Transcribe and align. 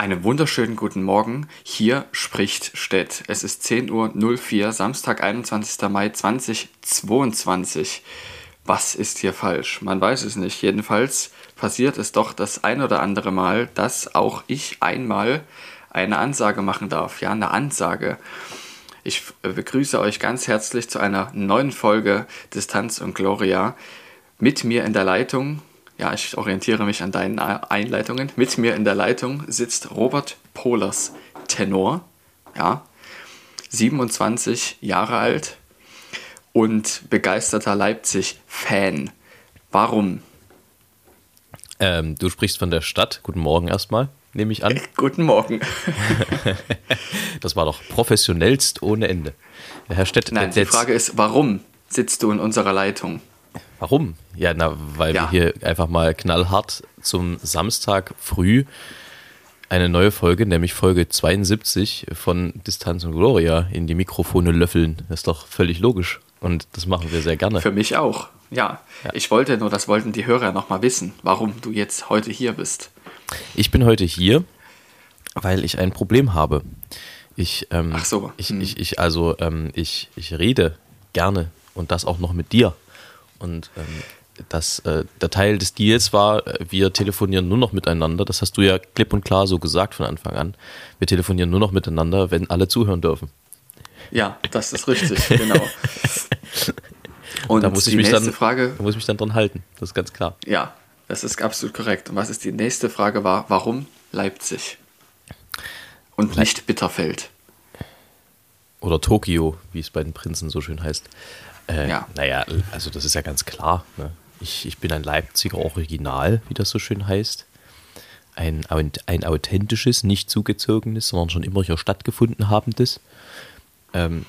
Einen 0.00 0.24
wunderschönen 0.24 0.76
guten 0.76 1.02
Morgen. 1.02 1.46
Hier 1.62 2.06
spricht 2.12 2.74
Stett. 2.74 3.22
Es 3.26 3.44
ist 3.44 3.62
10.04 3.66 4.64
Uhr, 4.64 4.72
Samstag, 4.72 5.22
21. 5.22 5.90
Mai 5.90 6.08
2022. 6.08 8.02
Was 8.64 8.94
ist 8.94 9.18
hier 9.18 9.34
falsch? 9.34 9.82
Man 9.82 10.00
weiß 10.00 10.22
es 10.22 10.36
nicht. 10.36 10.62
Jedenfalls 10.62 11.32
passiert 11.54 11.98
es 11.98 12.12
doch 12.12 12.32
das 12.32 12.64
ein 12.64 12.80
oder 12.80 13.02
andere 13.02 13.30
Mal, 13.30 13.68
dass 13.74 14.14
auch 14.14 14.42
ich 14.46 14.78
einmal 14.80 15.44
eine 15.90 16.16
Ansage 16.16 16.62
machen 16.62 16.88
darf. 16.88 17.20
Ja, 17.20 17.32
eine 17.32 17.50
Ansage. 17.50 18.16
Ich 19.04 19.24
begrüße 19.42 20.00
euch 20.00 20.18
ganz 20.18 20.48
herzlich 20.48 20.88
zu 20.88 20.98
einer 20.98 21.30
neuen 21.34 21.72
Folge 21.72 22.24
Distanz 22.54 23.02
und 23.02 23.14
Gloria. 23.14 23.76
Mit 24.38 24.64
mir 24.64 24.84
in 24.84 24.94
der 24.94 25.04
Leitung 25.04 25.60
ja, 26.00 26.14
ich 26.14 26.36
orientiere 26.38 26.84
mich 26.84 27.02
an 27.02 27.12
deinen 27.12 27.38
Einleitungen. 27.38 28.32
Mit 28.34 28.56
mir 28.56 28.74
in 28.74 28.84
der 28.84 28.94
Leitung 28.94 29.44
sitzt 29.48 29.90
Robert 29.90 30.38
Polers, 30.54 31.12
Tenor, 31.46 32.04
ja, 32.56 32.82
27 33.68 34.78
Jahre 34.80 35.18
alt 35.18 35.58
und 36.52 37.02
begeisterter 37.10 37.74
Leipzig-Fan. 37.74 39.10
Warum? 39.70 40.22
Ähm, 41.78 42.16
du 42.16 42.30
sprichst 42.30 42.58
von 42.58 42.70
der 42.70 42.80
Stadt. 42.80 43.20
Guten 43.22 43.40
Morgen 43.40 43.68
erstmal, 43.68 44.08
nehme 44.32 44.52
ich 44.52 44.64
an. 44.64 44.76
Äh, 44.76 44.80
guten 44.96 45.24
Morgen. 45.24 45.60
das 47.42 47.56
war 47.56 47.66
doch 47.66 47.80
professionellst 47.90 48.82
ohne 48.82 49.06
Ende. 49.06 49.34
Herr 49.88 50.06
Stett, 50.06 50.32
Nein, 50.32 50.50
die 50.50 50.64
Frage 50.64 50.94
ist, 50.94 51.18
warum 51.18 51.60
sitzt 51.88 52.22
du 52.22 52.32
in 52.32 52.40
unserer 52.40 52.72
Leitung? 52.72 53.20
Warum? 53.78 54.14
Ja, 54.36 54.54
na, 54.54 54.76
weil 54.96 55.14
ja. 55.14 55.22
wir 55.22 55.30
hier 55.30 55.54
einfach 55.62 55.88
mal 55.88 56.14
knallhart 56.14 56.82
zum 57.00 57.38
Samstag 57.42 58.14
früh 58.18 58.64
eine 59.70 59.88
neue 59.88 60.10
Folge, 60.10 60.46
nämlich 60.46 60.74
Folge 60.74 61.08
72 61.08 62.06
von 62.12 62.52
Distanz 62.66 63.04
und 63.04 63.12
Gloria 63.12 63.68
in 63.72 63.86
die 63.86 63.94
Mikrofone 63.94 64.50
löffeln. 64.50 64.96
Das 65.08 65.20
ist 65.20 65.28
doch 65.28 65.46
völlig 65.46 65.78
logisch. 65.78 66.20
Und 66.40 66.66
das 66.72 66.86
machen 66.86 67.12
wir 67.12 67.22
sehr 67.22 67.36
gerne. 67.36 67.60
Für 67.60 67.70
mich 67.70 67.96
auch, 67.96 68.28
ja. 68.50 68.80
ja. 69.04 69.10
Ich 69.12 69.30
wollte 69.30 69.56
nur, 69.58 69.70
das 69.70 69.86
wollten 69.86 70.12
die 70.12 70.26
Hörer 70.26 70.52
nochmal 70.52 70.82
wissen, 70.82 71.12
warum 71.22 71.60
du 71.60 71.70
jetzt 71.70 72.10
heute 72.10 72.30
hier 72.32 72.52
bist. 72.52 72.90
Ich 73.54 73.70
bin 73.70 73.84
heute 73.84 74.04
hier, 74.04 74.42
weil 75.34 75.64
ich 75.64 75.78
ein 75.78 75.92
Problem 75.92 76.34
habe. 76.34 76.62
Ich, 77.36 77.68
ähm, 77.70 77.92
Ach 77.94 78.04
so. 78.04 78.32
Ich, 78.36 78.48
hm. 78.48 78.60
ich, 78.60 78.78
ich, 78.78 78.98
also, 78.98 79.36
ähm, 79.38 79.70
ich, 79.74 80.08
ich 80.16 80.36
rede 80.36 80.76
gerne 81.12 81.50
und 81.74 81.92
das 81.92 82.04
auch 82.04 82.18
noch 82.18 82.32
mit 82.32 82.52
dir. 82.52 82.74
Und 83.40 83.70
ähm, 83.76 83.84
das, 84.48 84.78
äh, 84.80 85.04
der 85.20 85.30
Teil 85.30 85.58
des 85.58 85.74
Deals 85.74 86.12
war, 86.12 86.46
äh, 86.46 86.58
wir 86.68 86.92
telefonieren 86.92 87.48
nur 87.48 87.58
noch 87.58 87.72
miteinander. 87.72 88.24
Das 88.24 88.40
hast 88.42 88.56
du 88.56 88.62
ja 88.62 88.78
klipp 88.78 89.12
und 89.12 89.24
klar 89.24 89.46
so 89.46 89.58
gesagt 89.58 89.94
von 89.94 90.06
Anfang 90.06 90.36
an. 90.36 90.54
Wir 90.98 91.06
telefonieren 91.06 91.50
nur 91.50 91.60
noch 91.60 91.72
miteinander, 91.72 92.30
wenn 92.30 92.48
alle 92.48 92.68
zuhören 92.68 93.00
dürfen. 93.00 93.30
Ja, 94.10 94.38
das 94.50 94.72
ist 94.72 94.88
richtig, 94.88 95.26
genau. 95.28 95.60
Und 97.48 97.62
da 97.62 97.70
muss 97.70 97.86
ich 97.86 97.94
mich 97.96 98.10
dann, 98.10 98.32
Frage, 98.32 98.74
da 98.76 98.82
muss 98.82 98.92
ich 98.92 98.96
mich 98.96 99.06
dann 99.06 99.16
dran 99.16 99.34
halten, 99.34 99.62
das 99.78 99.90
ist 99.90 99.94
ganz 99.94 100.12
klar. 100.12 100.36
Ja, 100.44 100.74
das 101.08 101.24
ist 101.24 101.40
absolut 101.40 101.74
korrekt. 101.74 102.10
Und 102.10 102.16
was 102.16 102.30
ist 102.30 102.44
die 102.44 102.52
nächste 102.52 102.90
Frage 102.90 103.24
war, 103.24 103.46
warum 103.48 103.86
Leipzig? 104.12 104.78
Und 106.16 106.36
nicht 106.36 106.66
Bitterfeld. 106.66 107.30
Oder 108.80 109.00
Tokio, 109.00 109.56
wie 109.72 109.80
es 109.80 109.90
bei 109.90 110.02
den 110.02 110.12
Prinzen 110.12 110.50
so 110.50 110.60
schön 110.60 110.82
heißt. 110.82 111.08
Äh, 111.70 111.88
ja. 111.88 112.08
Naja, 112.16 112.44
also 112.72 112.90
das 112.90 113.04
ist 113.04 113.14
ja 113.14 113.20
ganz 113.20 113.44
klar. 113.44 113.84
Ne? 113.96 114.10
Ich, 114.40 114.66
ich 114.66 114.78
bin 114.78 114.92
ein 114.92 115.02
Leipziger 115.02 115.58
Original, 115.58 116.42
wie 116.48 116.54
das 116.54 116.70
so 116.70 116.78
schön 116.78 117.06
heißt. 117.06 117.46
Ein, 118.34 118.64
ein 119.06 119.24
authentisches, 119.24 120.02
nicht 120.02 120.30
zugezogenes, 120.30 121.08
sondern 121.08 121.30
schon 121.30 121.42
immer 121.42 121.62
hier 121.62 121.76
stattgefunden 121.76 122.48
habendes. 122.48 123.00
Ähm, 123.92 124.24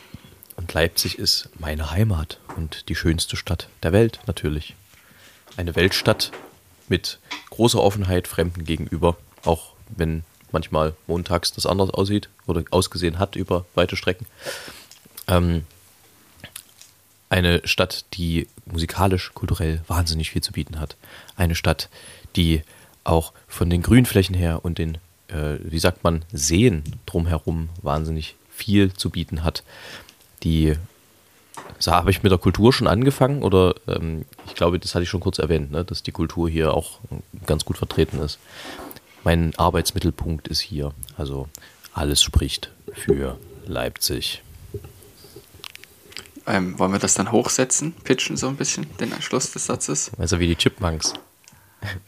und 0.58 0.74
Leipzig 0.74 1.18
ist 1.18 1.50
meine 1.58 1.92
Heimat 1.92 2.40
und 2.58 2.90
die 2.90 2.96
schönste 2.96 3.38
Stadt 3.38 3.68
der 3.84 3.94
Welt 3.94 4.20
natürlich. 4.28 4.76
Eine 5.58 5.76
Weltstadt 5.76 6.32
mit 6.90 7.20
großer 7.50 7.82
Offenheit 7.82 8.28
Fremden 8.28 8.66
gegenüber, 8.66 9.18
auch 9.46 9.74
wenn 9.90 10.24
manchmal 10.52 10.94
montags 11.08 11.54
das 11.54 11.66
anders 11.66 11.90
aussieht 11.90 12.30
oder 12.48 12.64
ausgesehen 12.72 13.18
hat 13.18 13.36
über 13.36 13.66
weite 13.76 13.96
Strecken. 13.96 14.26
Ähm, 15.28 15.66
eine 17.32 17.66
Stadt, 17.66 18.04
die 18.14 18.48
musikalisch, 18.66 19.32
kulturell 19.34 19.82
wahnsinnig 19.88 20.32
viel 20.32 20.44
zu 20.44 20.52
bieten 20.52 20.80
hat. 20.80 20.98
Eine 21.38 21.56
Stadt, 21.56 21.90
die 22.36 22.62
auch 23.06 23.32
von 23.48 23.70
den 23.70 23.82
Grünflächen 23.82 24.36
her 24.36 24.66
und 24.66 24.78
den, 24.78 24.98
äh, 25.30 25.56
wie 25.64 25.80
sagt 25.80 26.04
man, 26.04 26.26
Seen 26.34 26.84
drumherum 27.06 27.70
wahnsinnig 27.82 28.36
viel 28.54 28.92
zu 28.94 29.10
bieten 29.10 29.46
hat. 29.46 29.64
Die 30.44 30.76
so, 31.80 31.94
habe 31.94 32.12
ich 32.12 32.22
mit 32.22 32.34
der 32.34 32.38
Kultur 32.38 32.74
schon 32.74 32.88
angefangen 32.88 33.44
oder 33.44 33.76
ähm, 33.88 34.26
ich 34.46 34.54
glaube, 34.54 34.78
das 34.78 34.94
hatte 34.94 35.04
ich 35.04 35.10
schon 35.10 35.22
kurz 35.22 35.40
erwähnt, 35.40 35.72
ne, 35.72 35.86
dass 35.86 36.04
die 36.04 36.12
Kultur 36.12 36.50
hier 36.50 36.74
auch 36.74 37.00
ganz 37.46 37.64
gut 37.64 37.78
vertreten 37.78 38.20
ist. 38.20 38.40
Mein 39.24 39.56
Arbeitsmittelpunkt 39.56 40.50
ist 40.50 40.60
hier. 40.60 40.92
Also 41.18 41.48
alles 41.94 42.22
spricht 42.22 42.72
für 42.92 43.38
Leipzig. 43.66 44.42
Ähm, 46.52 46.78
wollen 46.78 46.92
wir 46.92 47.00
das 47.00 47.14
dann 47.14 47.32
hochsetzen, 47.32 47.94
pitchen 48.04 48.36
so 48.36 48.50
ein 48.50 48.58
bisschen, 48.58 48.86
den 48.98 49.14
Schluss 49.22 49.52
des 49.52 49.68
Satzes? 49.68 50.12
Also 50.18 50.38
wie 50.40 50.48
die 50.48 50.58
Chipmunks. 50.58 51.14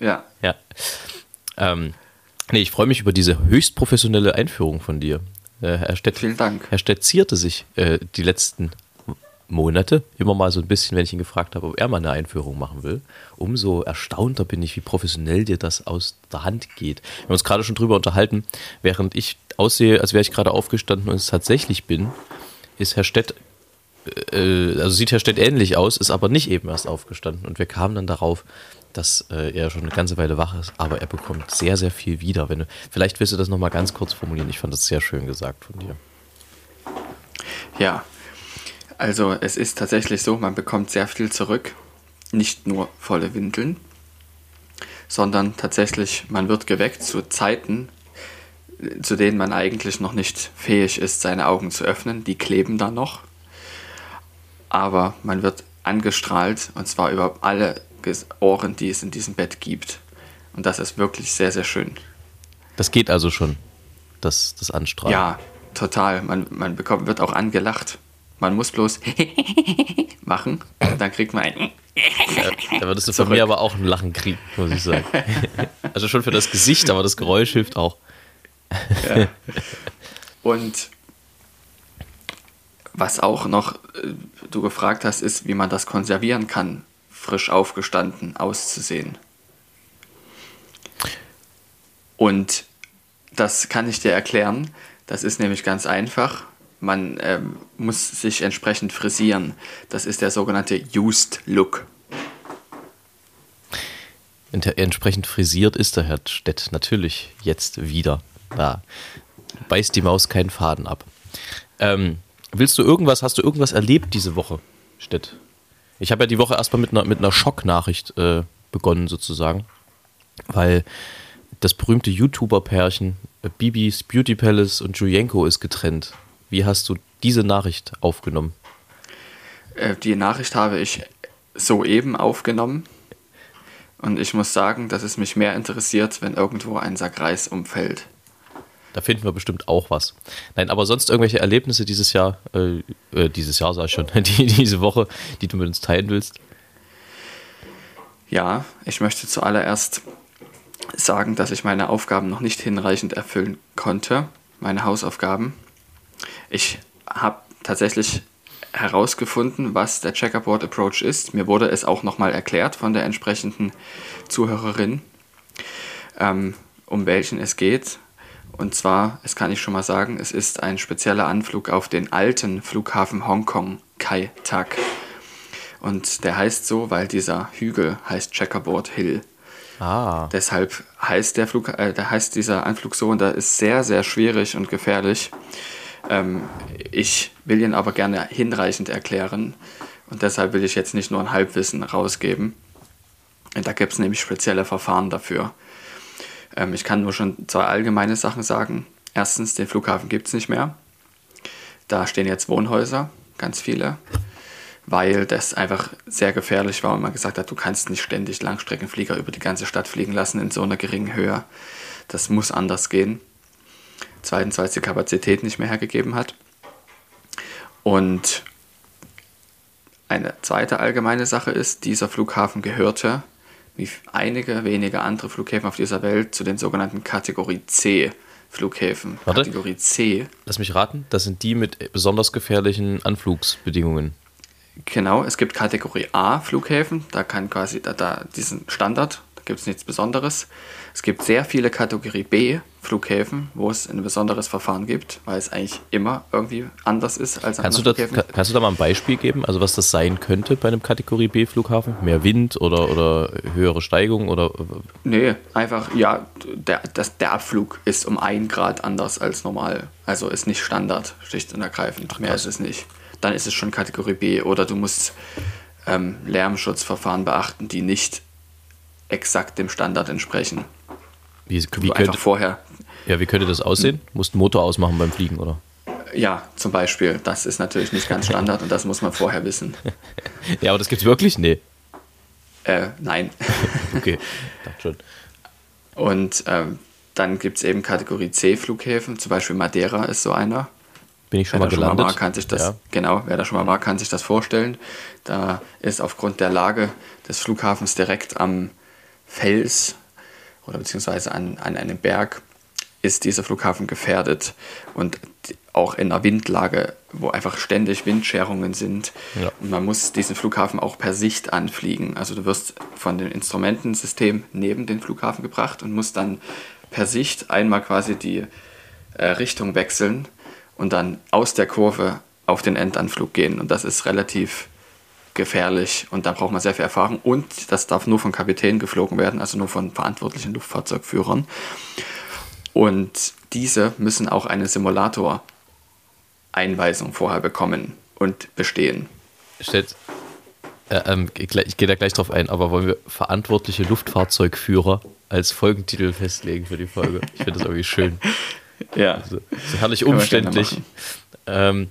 Ja. 0.02 0.26
ja. 0.42 0.56
Ähm, 1.56 1.94
nee, 2.52 2.60
ich 2.60 2.70
freue 2.70 2.86
mich 2.86 3.00
über 3.00 3.14
diese 3.14 3.46
höchst 3.46 3.76
professionelle 3.76 4.36
Einführung 4.36 4.82
von 4.82 5.00
dir. 5.00 5.22
Äh, 5.62 5.78
Herr 5.78 5.96
Stett, 5.96 6.20
Vielen 6.20 6.36
Dank. 6.36 6.68
Herr 6.70 6.78
Stett 6.78 7.06
zierte 7.06 7.38
sich 7.38 7.66
äh, 7.78 8.00
die 8.18 8.24
letzten 8.24 8.72
Monate 9.48 10.04
immer 10.18 10.34
mal 10.34 10.52
so 10.52 10.60
ein 10.60 10.68
bisschen, 10.68 10.98
wenn 10.98 11.06
ich 11.06 11.14
ihn 11.14 11.20
gefragt 11.20 11.56
habe, 11.56 11.68
ob 11.68 11.80
er 11.80 11.88
mal 11.88 11.98
eine 11.98 12.12
Einführung 12.12 12.60
machen 12.60 12.84
will. 12.84 13.00
Umso 13.38 13.82
erstaunter 13.84 14.44
bin 14.44 14.62
ich, 14.62 14.76
wie 14.76 14.82
professionell 14.82 15.46
dir 15.46 15.58
das 15.58 15.88
aus 15.88 16.18
der 16.34 16.44
Hand 16.44 16.76
geht. 16.76 17.02
Wir 17.02 17.24
haben 17.24 17.34
uns 17.34 17.46
gerade 17.46 17.64
schon 17.64 17.76
drüber 17.76 17.96
unterhalten, 17.96 18.44
während 18.82 19.16
ich 19.16 19.38
aussehe, 19.56 20.02
als 20.02 20.12
wäre 20.12 20.22
ich 20.22 20.32
gerade 20.32 20.52
aufgestanden 20.52 21.08
und 21.08 21.16
es 21.16 21.28
tatsächlich 21.28 21.86
bin, 21.86 22.10
ist 22.78 22.98
Herr 22.98 23.06
Stett 23.06 23.36
äh, 24.32 24.80
also 24.80 24.90
sieht 24.90 25.12
Herr 25.12 25.38
ähnlich 25.38 25.78
aus, 25.78 25.98
ist 25.98 26.12
aber 26.12 26.30
nicht 26.30 26.50
eben 26.50 26.70
erst 26.70 26.88
aufgestanden. 26.88 27.46
Und 27.46 27.60
wir 27.60 27.66
kamen 27.66 27.96
dann 27.96 28.08
darauf, 28.08 28.44
dass 28.94 29.26
äh, 29.32 29.56
er 29.58 29.70
schon 29.70 29.82
eine 29.82 29.92
ganze 29.92 30.18
Weile 30.18 30.38
wach 30.38 30.60
ist, 30.60 30.74
aber 30.78 31.02
er 31.02 31.08
bekommt 31.08 31.50
sehr, 31.52 31.78
sehr 31.78 31.92
viel 31.92 32.22
wieder. 32.22 32.50
Wenn 32.50 32.60
du, 32.60 32.68
vielleicht 32.92 33.20
willst 33.20 33.34
du 33.34 33.38
das 33.38 33.48
nochmal 33.48 33.70
ganz 33.70 33.94
kurz 33.94 34.14
formulieren. 34.14 34.50
Ich 34.50 34.60
fand 34.60 34.74
das 34.74 34.86
sehr 34.86 35.02
schön 35.02 35.26
gesagt 35.26 35.66
von 35.66 35.80
dir. 35.80 35.96
Ja, 37.80 38.04
also 38.98 39.36
es 39.40 39.58
ist 39.58 39.78
tatsächlich 39.78 40.22
so, 40.22 40.38
man 40.38 40.56
bekommt 40.56 40.92
sehr 40.92 41.08
viel 41.08 41.32
zurück. 41.32 41.74
Nicht 42.32 42.68
nur 42.68 42.90
volle 43.00 43.34
Windeln, 43.34 43.78
sondern 45.08 45.56
tatsächlich, 45.58 46.26
man 46.30 46.48
wird 46.50 46.68
geweckt 46.68 47.04
zu 47.04 47.22
Zeiten, 47.22 47.90
zu 49.02 49.16
denen 49.16 49.38
man 49.38 49.54
eigentlich 49.54 50.00
noch 50.00 50.14
nicht 50.14 50.52
fähig 50.56 51.00
ist, 51.00 51.22
seine 51.22 51.48
Augen 51.48 51.72
zu 51.72 51.84
öffnen. 51.84 52.24
Die 52.24 52.38
kleben 52.38 52.78
da 52.78 52.92
noch 52.92 53.22
aber 54.74 55.14
man 55.24 55.44
wird 55.44 55.64
angestrahlt 55.84 56.72
und 56.76 56.88
zwar 56.88 57.12
über 57.12 57.36
alle 57.42 57.80
Ohren, 58.42 58.76
die 58.76 58.90
es 58.90 59.04
in 59.04 59.12
diesem 59.12 59.34
Bett 59.36 59.62
gibt. 59.62 60.00
Und 60.54 60.66
das 60.66 60.80
ist 60.80 60.98
wirklich 60.98 61.32
sehr, 61.32 61.52
sehr 61.52 61.64
schön. 61.64 61.96
Das 62.76 62.92
geht 62.92 63.10
also 63.10 63.30
schon, 63.30 63.56
das, 64.20 64.56
das 64.56 64.72
Anstrahlen. 64.72 65.14
Ja, 65.14 65.40
total. 65.74 66.22
Man, 66.24 66.48
man 66.50 66.76
bekommt, 66.76 67.08
wird 67.08 67.22
auch 67.22 67.32
angelacht. 67.32 68.00
Man 68.40 68.56
muss 68.56 68.72
bloß 68.72 69.00
machen 70.26 70.60
und 70.80 71.00
dann 71.00 71.12
kriegt 71.12 71.34
man 71.34 71.44
ein. 71.44 71.72
Ja, 72.36 72.80
da 72.80 72.88
würdest 72.88 73.08
du 73.08 73.14
von 73.14 73.30
mir 73.30 73.44
aber 73.44 73.62
auch 73.62 73.76
ein 73.76 73.86
Lachen 73.86 74.12
kriegen, 74.12 74.40
muss 74.58 74.72
ich 74.72 74.84
sagen. 74.84 75.06
Also 75.94 76.08
schon 76.08 76.24
für 76.24 76.32
das 76.32 76.50
Gesicht, 76.50 76.90
aber 76.90 77.04
das 77.04 77.18
Geräusch 77.18 77.52
hilft 77.52 77.78
auch. 77.78 77.98
Ja. 79.08 79.28
Und 80.42 80.90
was 82.94 83.20
auch 83.20 83.48
noch 83.48 83.76
äh, 83.96 84.14
du 84.52 84.62
gefragt 84.62 85.06
hast, 85.06 85.22
ist, 85.22 85.48
wie 85.48 85.54
man 85.54 85.70
das 85.70 85.86
konservieren 85.86 86.48
kann, 86.48 86.84
frisch 87.10 87.50
aufgestanden 87.50 88.38
auszusehen. 88.38 89.18
Und 92.18 92.66
das 93.36 93.70
kann 93.70 93.90
ich 93.90 94.00
dir 94.00 94.12
erklären. 94.12 94.70
Das 95.08 95.24
ist 95.24 95.40
nämlich 95.40 95.64
ganz 95.64 95.86
einfach. 95.86 96.46
man 96.80 97.18
ähm, 97.22 97.58
muss 97.78 98.22
sich 98.22 98.42
entsprechend 98.42 98.92
frisieren. 98.92 99.54
Das 99.90 100.06
ist 100.06 100.22
der 100.22 100.32
sogenannte 100.32 100.84
Used 100.96 101.40
Look. 101.46 101.86
Entsprechend 104.52 105.26
frisiert 105.26 105.76
ist 105.76 105.98
der 105.98 106.04
Herr 106.04 106.20
Stett 106.28 106.70
natürlich 106.72 107.34
jetzt 107.42 107.88
wieder. 107.88 108.22
Da 108.56 108.84
beißt 109.68 109.96
die 109.96 110.02
Maus 110.02 110.30
keinen 110.30 110.50
Faden 110.50 110.86
ab. 110.86 111.06
Ähm, 111.80 112.20
willst 112.54 112.78
du 112.78 112.84
irgendwas, 112.84 113.24
hast 113.24 113.38
du 113.38 113.42
irgendwas 113.42 113.72
erlebt 113.72 114.14
diese 114.14 114.36
Woche, 114.36 114.60
Stett? 114.98 115.36
Ich 116.00 116.12
habe 116.12 116.24
ja 116.24 116.28
die 116.28 116.38
Woche 116.38 116.56
erstmal 116.56 116.82
mit 116.82 116.92
einer, 116.92 117.06
mit 117.06 117.20
einer 117.20 117.32
Schocknachricht 117.32 118.18
äh, 118.18 118.44
begonnen, 118.72 119.08
sozusagen. 119.08 119.66
Weil 120.48 120.84
das 121.60 121.74
berühmte 121.74 122.10
YouTuber-Pärchen 122.10 123.16
äh, 123.42 123.50
Bibis 123.58 124.04
Beauty 124.04 124.36
Palace 124.36 124.82
und 124.82 124.98
Julienko 124.98 125.46
ist 125.46 125.60
getrennt. 125.60 126.14
Wie 126.50 126.66
hast 126.66 126.90
du 126.90 126.96
diese 127.24 127.44
Nachricht 127.44 127.94
aufgenommen? 128.02 128.54
Äh, 129.76 129.96
die 129.96 130.16
Nachricht 130.16 130.56
habe 130.56 130.80
ich 130.80 131.04
soeben 131.56 132.16
aufgenommen. 132.16 132.84
Und 134.00 134.20
ich 134.20 134.34
muss 134.34 134.52
sagen, 134.52 134.90
dass 134.90 135.04
es 135.04 135.18
mich 135.18 135.36
mehr 135.36 135.56
interessiert, 135.56 136.22
wenn 136.22 136.34
irgendwo 136.34 136.78
ein 136.78 136.98
Sack 136.98 137.22
Reis 137.22 137.48
umfällt. 137.48 138.08
Da 138.94 139.02
finden 139.02 139.24
wir 139.24 139.32
bestimmt 139.32 139.68
auch 139.68 139.90
was. 139.90 140.14
Nein, 140.56 140.70
aber 140.70 140.86
sonst 140.86 141.10
irgendwelche 141.10 141.40
Erlebnisse 141.40 141.86
dieses 141.86 142.14
Jahr, 142.14 142.38
äh, 142.54 142.84
äh, 143.12 143.30
dieses 143.30 143.60
Jahr 143.60 143.74
sag 143.74 143.86
ich 143.86 143.92
schon, 143.92 144.08
die, 144.16 144.46
diese 144.46 144.80
Woche, 144.82 145.08
die 145.42 145.48
du 145.48 145.58
mit 145.58 145.68
uns 145.68 145.82
teilen 145.82 146.10
willst? 146.10 146.40
Ja, 148.30 148.66
ich 148.86 149.02
möchte 149.02 149.28
zuallererst 149.28 150.02
sagen, 150.96 151.36
dass 151.36 151.52
ich 151.52 151.64
meine 151.64 151.90
Aufgaben 151.90 152.30
noch 152.30 152.40
nicht 152.40 152.62
hinreichend 152.62 153.14
erfüllen 153.14 153.58
konnte, 153.76 154.28
meine 154.60 154.84
Hausaufgaben. 154.84 155.54
Ich 156.50 156.80
habe 157.08 157.42
tatsächlich 157.64 158.22
herausgefunden, 158.74 159.76
was 159.76 160.02
der 160.02 160.14
Checkerboard 160.14 160.64
Approach 160.64 161.02
ist. 161.04 161.34
Mir 161.34 161.48
wurde 161.48 161.70
es 161.70 161.86
auch 161.86 162.04
nochmal 162.04 162.32
erklärt 162.32 162.76
von 162.76 162.94
der 162.94 163.04
entsprechenden 163.04 163.72
Zuhörerin, 164.28 165.02
ähm, 166.20 166.56
um 166.86 167.06
welchen 167.06 167.40
es 167.40 167.56
geht. 167.56 168.00
Und 168.58 168.76
zwar, 168.76 169.20
es 169.24 169.36
kann 169.36 169.52
ich 169.52 169.62
schon 169.62 169.74
mal 169.74 169.84
sagen, 169.84 170.18
es 170.20 170.32
ist 170.32 170.62
ein 170.62 170.78
spezieller 170.78 171.28
Anflug 171.28 171.70
auf 171.70 171.88
den 171.88 172.14
alten 172.14 172.62
Flughafen 172.62 173.28
Hongkong, 173.28 173.80
Kai 173.98 174.32
Tak. 174.44 174.78
Und 175.80 176.24
der 176.24 176.38
heißt 176.38 176.68
so, 176.68 176.90
weil 176.90 177.08
dieser 177.08 177.50
Hügel 177.54 177.98
heißt 178.08 178.32
Checkerboard 178.32 178.88
Hill. 178.90 179.22
Ah. 179.80 180.30
Deshalb 180.32 180.84
heißt 181.02 181.36
der 181.36 181.48
Flug, 181.48 181.68
äh, 181.78 181.94
da 181.94 182.10
heißt 182.10 182.36
dieser 182.36 182.66
Anflug 182.66 182.96
so 182.96 183.10
und 183.10 183.20
da 183.20 183.32
ist 183.32 183.58
sehr, 183.58 183.84
sehr 183.84 184.04
schwierig 184.04 184.56
und 184.56 184.70
gefährlich. 184.70 185.32
Ähm, 186.10 186.44
ich 186.92 187.32
will 187.44 187.62
ihn 187.62 187.74
aber 187.74 187.92
gerne 187.92 188.28
hinreichend 188.30 188.88
erklären 188.90 189.56
und 190.10 190.22
deshalb 190.22 190.54
will 190.54 190.64
ich 190.64 190.76
jetzt 190.76 190.94
nicht 190.94 191.12
nur 191.12 191.20
ein 191.20 191.32
Halbwissen 191.32 191.84
rausgeben. 191.84 192.54
Da 193.56 193.74
gibt 193.74 193.94
es 193.94 194.00
nämlich 194.00 194.20
spezielle 194.20 194.66
Verfahren 194.66 195.10
dafür. 195.10 195.54
Ähm, 196.56 196.74
ich 196.74 196.84
kann 196.84 197.02
nur 197.02 197.14
schon 197.14 197.36
zwei 197.48 197.66
allgemeine 197.66 198.16
Sachen 198.16 198.44
sagen. 198.44 198.86
Erstens, 199.14 199.56
den 199.56 199.68
Flughafen 199.68 200.10
gibt 200.10 200.28
es 200.28 200.34
nicht 200.34 200.50
mehr. 200.50 200.76
Da 201.88 202.08
stehen 202.08 202.28
jetzt 202.28 202.50
Wohnhäuser, 202.50 203.10
ganz 203.38 203.62
viele, 203.62 203.98
weil 204.86 205.26
das 205.26 205.54
einfach 205.54 205.90
sehr 206.06 206.34
gefährlich 206.34 206.84
war 206.84 206.94
und 206.94 207.02
man 207.02 207.14
gesagt 207.14 207.38
hat, 207.38 207.52
du 207.52 207.56
kannst 207.56 207.90
nicht 207.90 208.02
ständig 208.02 208.42
Langstreckenflieger 208.42 209.18
über 209.18 209.32
die 209.32 209.40
ganze 209.40 209.66
Stadt 209.66 209.88
fliegen 209.88 210.14
lassen 210.14 210.40
in 210.40 210.50
so 210.50 210.64
einer 210.64 210.78
geringen 210.78 211.14
Höhe. 211.14 211.44
Das 212.08 212.30
muss 212.30 212.52
anders 212.52 212.90
gehen. 212.90 213.20
Zweitens, 214.22 214.58
weil 214.58 214.66
es 214.66 214.72
die 214.72 214.82
Kapazität 214.82 215.44
nicht 215.44 215.60
mehr 215.60 215.68
hergegeben 215.68 216.16
hat. 216.16 216.36
Und 217.84 218.44
eine 220.08 220.34
zweite 220.42 220.80
allgemeine 220.80 221.26
Sache 221.26 221.52
ist, 221.52 221.84
dieser 221.86 222.08
Flughafen 222.08 222.62
gehörte, 222.62 223.24
wie 223.76 223.90
einige 224.12 224.64
wenige 224.64 225.02
andere 225.02 225.30
Flughäfen 225.30 225.68
auf 225.68 225.76
dieser 225.76 226.02
Welt, 226.02 226.36
zu 226.36 226.44
den 226.44 226.58
sogenannten 226.58 227.04
Kategorie 227.04 227.62
C 227.66 228.12
Flughäfen. 228.50 229.18
Warte, 229.26 229.42
Kategorie 229.42 229.78
C. 229.78 230.28
Lass 230.46 230.60
mich 230.60 230.76
raten, 230.76 231.06
das 231.10 231.24
sind 231.24 231.42
die 231.42 231.56
mit 231.56 231.92
besonders 231.92 232.32
gefährlichen 232.32 233.04
Anflugsbedingungen. 233.04 234.14
Genau, 234.86 235.24
es 235.24 235.38
gibt 235.38 235.54
Kategorie 235.54 236.08
A 236.12 236.40
Flughäfen, 236.40 237.06
da 237.12 237.24
kann 237.24 237.50
quasi 237.50 237.82
da, 237.82 237.94
da 237.94 238.26
diesen 238.36 238.66
Standard, 238.68 239.22
da 239.36 239.42
gibt 239.46 239.60
es 239.60 239.68
nichts 239.68 239.84
Besonderes. 239.84 240.48
Es 240.94 241.02
gibt 241.02 241.24
sehr 241.24 241.46
viele 241.46 241.70
Kategorie 241.70 242.24
B 242.24 242.60
Flughäfen, 242.84 243.50
wo 243.54 243.70
es 243.70 243.90
ein 243.90 244.04
besonderes 244.04 244.48
Verfahren 244.48 244.86
gibt, 244.86 245.22
weil 245.26 245.38
es 245.38 245.52
eigentlich 245.52 245.80
immer 245.90 246.26
irgendwie 246.32 246.66
anders 246.84 247.18
ist 247.18 247.44
als 247.44 247.58
kannst 247.58 247.78
du, 247.78 247.82
da, 247.82 247.94
kannst 247.94 248.50
du 248.50 248.54
da 248.54 248.60
mal 248.60 248.68
ein 248.68 248.76
Beispiel 248.76 249.18
geben, 249.18 249.46
also 249.46 249.62
was 249.62 249.74
das 249.74 249.90
sein 249.90 250.20
könnte 250.20 250.56
bei 250.56 250.68
einem 250.68 250.84
Kategorie 250.84 251.30
B 251.30 251.46
Flughafen? 251.46 251.96
Mehr 252.02 252.24
Wind 252.24 252.60
oder, 252.60 252.90
oder 252.90 253.32
höhere 253.54 253.82
Steigung 253.82 254.28
oder? 254.28 254.52
Nee, 255.04 255.36
einfach, 255.54 255.96
ja, 255.96 256.28
der, 256.54 256.82
das, 256.94 257.18
der 257.18 257.32
Abflug 257.32 257.80
ist 257.86 258.06
um 258.06 258.18
ein 258.18 258.48
Grad 258.48 258.84
anders 258.84 259.20
als 259.20 259.44
normal. 259.44 259.88
Also 260.06 260.28
ist 260.28 260.46
nicht 260.46 260.62
Standard, 260.62 261.16
schlicht 261.24 261.54
und 261.54 261.62
ergreifend. 261.62 262.12
Ach, 262.14 262.20
Mehr 262.20 262.36
ist 262.36 262.46
es 262.46 262.60
nicht. 262.60 262.86
Dann 263.22 263.34
ist 263.34 263.48
es 263.48 263.54
schon 263.54 263.72
Kategorie 263.72 264.14
B 264.14 264.42
oder 264.42 264.66
du 264.66 264.76
musst 264.76 265.14
ähm, 265.88 266.18
Lärmschutzverfahren 266.26 267.24
beachten, 267.24 267.70
die 267.70 267.82
nicht 267.82 268.22
exakt 269.08 269.58
dem 269.58 269.70
Standard 269.70 270.10
entsprechen. 270.10 270.66
Wie, 271.46 271.64
wie 271.80 271.90
könnte, 271.90 272.18
vorher. 272.18 272.60
Ja, 273.06 273.20
wie 273.20 273.26
könnte 273.26 273.46
das 273.46 273.62
aussehen? 273.62 274.02
Musst 274.14 274.36
Motor 274.36 274.64
ausmachen 274.64 274.98
beim 274.98 275.12
Fliegen, 275.12 275.38
oder? 275.38 275.60
Ja, 276.14 276.44
zum 276.56 276.72
Beispiel. 276.72 277.20
Das 277.24 277.46
ist 277.46 277.60
natürlich 277.60 277.92
nicht 277.92 278.08
ganz 278.08 278.28
Standard 278.28 278.62
und 278.62 278.72
das 278.72 278.86
muss 278.86 279.02
man 279.02 279.12
vorher 279.12 279.44
wissen. 279.44 279.76
ja, 280.62 280.72
aber 280.72 280.78
das 280.78 280.88
gibt 280.88 281.02
es 281.02 281.06
wirklich? 281.06 281.38
Nee. 281.38 281.60
Äh, 282.64 282.90
nein. 283.00 283.30
okay, 283.96 284.18
dachte 284.64 284.82
schon. 284.82 284.98
Und 285.96 286.44
ähm, 286.48 286.80
dann 287.14 287.40
gibt 287.40 287.58
es 287.58 287.64
eben 287.64 287.82
Kategorie 287.82 288.32
C-Flughäfen, 288.32 289.20
zum 289.20 289.30
Beispiel 289.30 289.56
Madeira 289.56 290.06
ist 290.06 290.24
so 290.24 290.32
einer. 290.32 290.70
Bin 291.30 291.42
ich 291.42 291.50
schon 291.50 291.60
wer 291.60 291.68
mal 291.68 291.70
gelandet. 291.70 291.98
Schon 291.98 292.06
mal 292.06 292.12
war, 292.12 292.16
kann 292.16 292.34
sich 292.34 292.48
das, 292.48 292.62
ja. 292.62 292.76
Genau, 292.92 293.24
wer 293.26 293.38
da 293.38 293.46
schon 293.46 293.58
mal 293.58 293.68
war, 293.68 293.80
kann 293.80 294.00
sich 294.00 294.10
das 294.10 294.22
vorstellen. 294.22 294.78
Da 295.24 295.62
ist 295.82 296.00
aufgrund 296.00 296.40
der 296.40 296.50
Lage 296.50 296.90
des 297.28 297.40
Flughafens 297.40 297.96
direkt 297.96 298.40
am 298.40 298.70
Fels 299.26 299.96
oder 300.66 300.78
beziehungsweise 300.78 301.32
an, 301.32 301.58
an 301.58 301.76
einem 301.76 301.98
Berg 301.98 302.42
ist 303.04 303.26
dieser 303.26 303.44
Flughafen 303.44 303.86
gefährdet 303.86 304.56
und 304.96 305.20
auch 305.74 305.96
in 305.96 306.12
einer 306.12 306.24
Windlage, 306.24 306.96
wo 307.12 307.30
einfach 307.30 307.58
ständig 307.58 308.06
Windscherungen 308.06 308.74
sind. 308.74 309.12
Ja. 309.40 309.52
Und 309.60 309.70
man 309.70 309.84
muss 309.84 310.14
diesen 310.14 310.36
Flughafen 310.36 310.80
auch 310.80 310.98
per 310.98 311.14
Sicht 311.14 311.52
anfliegen. 311.52 312.16
Also 312.16 312.34
du 312.34 312.46
wirst 312.46 312.76
von 312.96 313.18
dem 313.18 313.30
Instrumentensystem 313.30 314.44
neben 314.54 314.86
den 314.86 315.02
Flughafen 315.02 315.44
gebracht 315.44 315.84
und 315.84 315.92
musst 315.92 316.16
dann 316.16 316.40
per 316.92 317.06
Sicht 317.06 317.52
einmal 317.52 317.82
quasi 317.82 318.16
die 318.16 318.46
äh, 319.16 319.26
Richtung 319.26 319.76
wechseln 319.76 320.28
und 320.78 320.94
dann 320.94 321.20
aus 321.30 321.54
der 321.54 321.68
Kurve 321.68 322.22
auf 322.46 322.62
den 322.62 322.78
Endanflug 322.78 323.34
gehen. 323.34 323.60
Und 323.60 323.70
das 323.70 323.84
ist 323.84 324.06
relativ 324.06 324.70
gefährlich 325.34 326.08
und 326.12 326.26
da 326.26 326.32
braucht 326.32 326.52
man 326.52 326.62
sehr 326.62 326.74
viel 326.74 326.84
Erfahrung 326.84 327.20
und 327.24 327.72
das 327.72 327.88
darf 327.88 328.08
nur 328.08 328.20
von 328.20 328.32
Kapitänen 328.32 328.80
geflogen 328.80 329.18
werden, 329.18 329.42
also 329.42 329.58
nur 329.58 329.68
von 329.68 329.92
verantwortlichen 329.92 330.54
Luftfahrzeugführern. 330.54 331.48
Und 332.74 333.34
diese 333.54 333.94
müssen 333.98 334.28
auch 334.28 334.46
eine 334.46 334.68
Simulator-Einweisung 334.68 337.14
vorher 337.14 337.40
bekommen 337.40 337.94
und 338.16 338.54
bestehen. 338.56 339.08
Steht, 339.60 339.96
äh, 340.90 341.02
ähm, 341.06 341.30
ich 341.38 341.78
gehe 341.78 341.88
da 341.88 341.96
gleich 341.96 342.14
drauf 342.14 342.32
ein, 342.32 342.50
aber 342.50 342.72
wollen 342.72 342.88
wir 342.88 342.98
verantwortliche 343.08 343.84
Luftfahrzeugführer 343.84 345.02
als 345.30 345.52
Folgentitel 345.52 346.12
festlegen 346.14 346.66
für 346.66 346.78
die 346.78 346.88
Folge? 346.88 347.22
Ich 347.34 347.44
finde 347.44 347.54
das 347.54 347.62
irgendwie 347.62 347.84
schön. 347.84 348.20
ja. 348.96 349.14
Also, 349.16 349.40
so 349.72 349.78
herrlich 349.78 350.06
umständlich. 350.06 350.78
Ähm, 351.46 351.90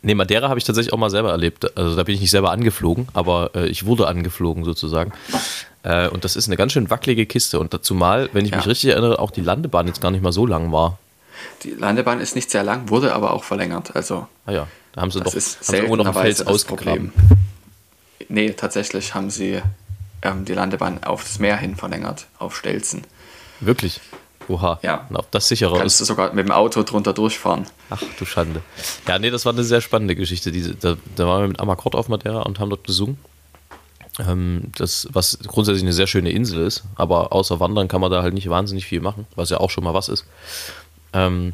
Nee, 0.00 0.14
Madeira 0.14 0.48
habe 0.48 0.58
ich 0.58 0.64
tatsächlich 0.64 0.92
auch 0.92 0.98
mal 0.98 1.10
selber 1.10 1.30
erlebt. 1.30 1.76
Also 1.76 1.96
da 1.96 2.04
bin 2.04 2.14
ich 2.14 2.20
nicht 2.20 2.30
selber 2.30 2.52
angeflogen, 2.52 3.08
aber 3.14 3.50
äh, 3.54 3.66
ich 3.66 3.84
wurde 3.84 4.06
angeflogen 4.06 4.64
sozusagen. 4.64 5.12
Äh, 5.82 6.08
und 6.08 6.24
das 6.24 6.36
ist 6.36 6.46
eine 6.46 6.56
ganz 6.56 6.72
schön 6.72 6.88
wackelige 6.90 7.26
Kiste. 7.26 7.58
Und 7.58 7.74
dazu 7.74 7.94
mal, 7.94 8.28
wenn 8.32 8.44
ich 8.44 8.52
ja. 8.52 8.58
mich 8.58 8.66
richtig 8.66 8.90
erinnere, 8.90 9.18
auch 9.18 9.30
die 9.30 9.40
Landebahn 9.40 9.86
jetzt 9.86 10.00
gar 10.00 10.10
nicht 10.10 10.22
mal 10.22 10.32
so 10.32 10.46
lang 10.46 10.70
war. 10.70 10.98
Die 11.62 11.70
Landebahn 11.70 12.20
ist 12.20 12.34
nicht 12.36 12.50
sehr 12.50 12.62
lang, 12.62 12.88
wurde 12.88 13.12
aber 13.12 13.32
auch 13.32 13.44
verlängert. 13.44 13.94
Also, 13.96 14.26
ah 14.46 14.52
ja, 14.52 14.66
da 14.92 15.00
haben 15.00 15.10
sie 15.10 15.20
doch 15.20 15.34
ist 15.34 15.58
haben 15.58 15.64
sie 15.64 15.76
irgendwo 15.76 15.96
noch 15.96 16.06
einen 16.06 16.14
Fels 16.14 16.46
ausgegraben. 16.46 17.12
Nee, 18.28 18.50
tatsächlich 18.50 19.14
haben 19.14 19.30
sie 19.30 19.62
ähm, 20.22 20.44
die 20.44 20.52
Landebahn 20.52 21.02
aufs 21.04 21.38
Meer 21.38 21.56
hin 21.56 21.76
verlängert, 21.76 22.26
auf 22.38 22.56
Stelzen. 22.56 23.02
Wirklich? 23.60 24.00
Oha. 24.48 24.78
Ja. 24.82 25.06
Ob 25.12 25.30
das 25.30 25.48
sicherer. 25.48 25.78
Kannst 25.78 26.00
du 26.00 26.04
sogar 26.04 26.32
mit 26.32 26.46
dem 26.46 26.52
Auto 26.52 26.82
drunter 26.82 27.12
durchfahren. 27.12 27.66
Ach 27.90 28.02
du 28.18 28.24
Schande. 28.24 28.62
Ja, 29.06 29.18
nee, 29.18 29.30
das 29.30 29.44
war 29.44 29.52
eine 29.52 29.64
sehr 29.64 29.80
spannende 29.80 30.16
Geschichte. 30.16 30.50
Diese, 30.50 30.74
da, 30.74 30.96
da 31.16 31.26
waren 31.26 31.42
wir 31.42 31.48
mit 31.48 31.60
Amakort 31.60 31.94
auf 31.94 32.08
Madeira 32.08 32.42
und 32.42 32.58
haben 32.58 32.70
dort 32.70 32.84
gesungen. 32.84 33.18
Ähm, 34.18 34.72
das, 34.76 35.06
was 35.12 35.38
grundsätzlich 35.46 35.84
eine 35.84 35.92
sehr 35.92 36.06
schöne 36.06 36.30
Insel 36.30 36.66
ist, 36.66 36.82
aber 36.96 37.32
außer 37.32 37.60
Wandern 37.60 37.86
kann 37.88 38.00
man 38.00 38.10
da 38.10 38.22
halt 38.22 38.34
nicht 38.34 38.48
wahnsinnig 38.48 38.86
viel 38.86 39.00
machen, 39.00 39.26
was 39.36 39.50
ja 39.50 39.58
auch 39.60 39.70
schon 39.70 39.84
mal 39.84 39.94
was 39.94 40.08
ist. 40.08 40.24
Ähm, 41.12 41.52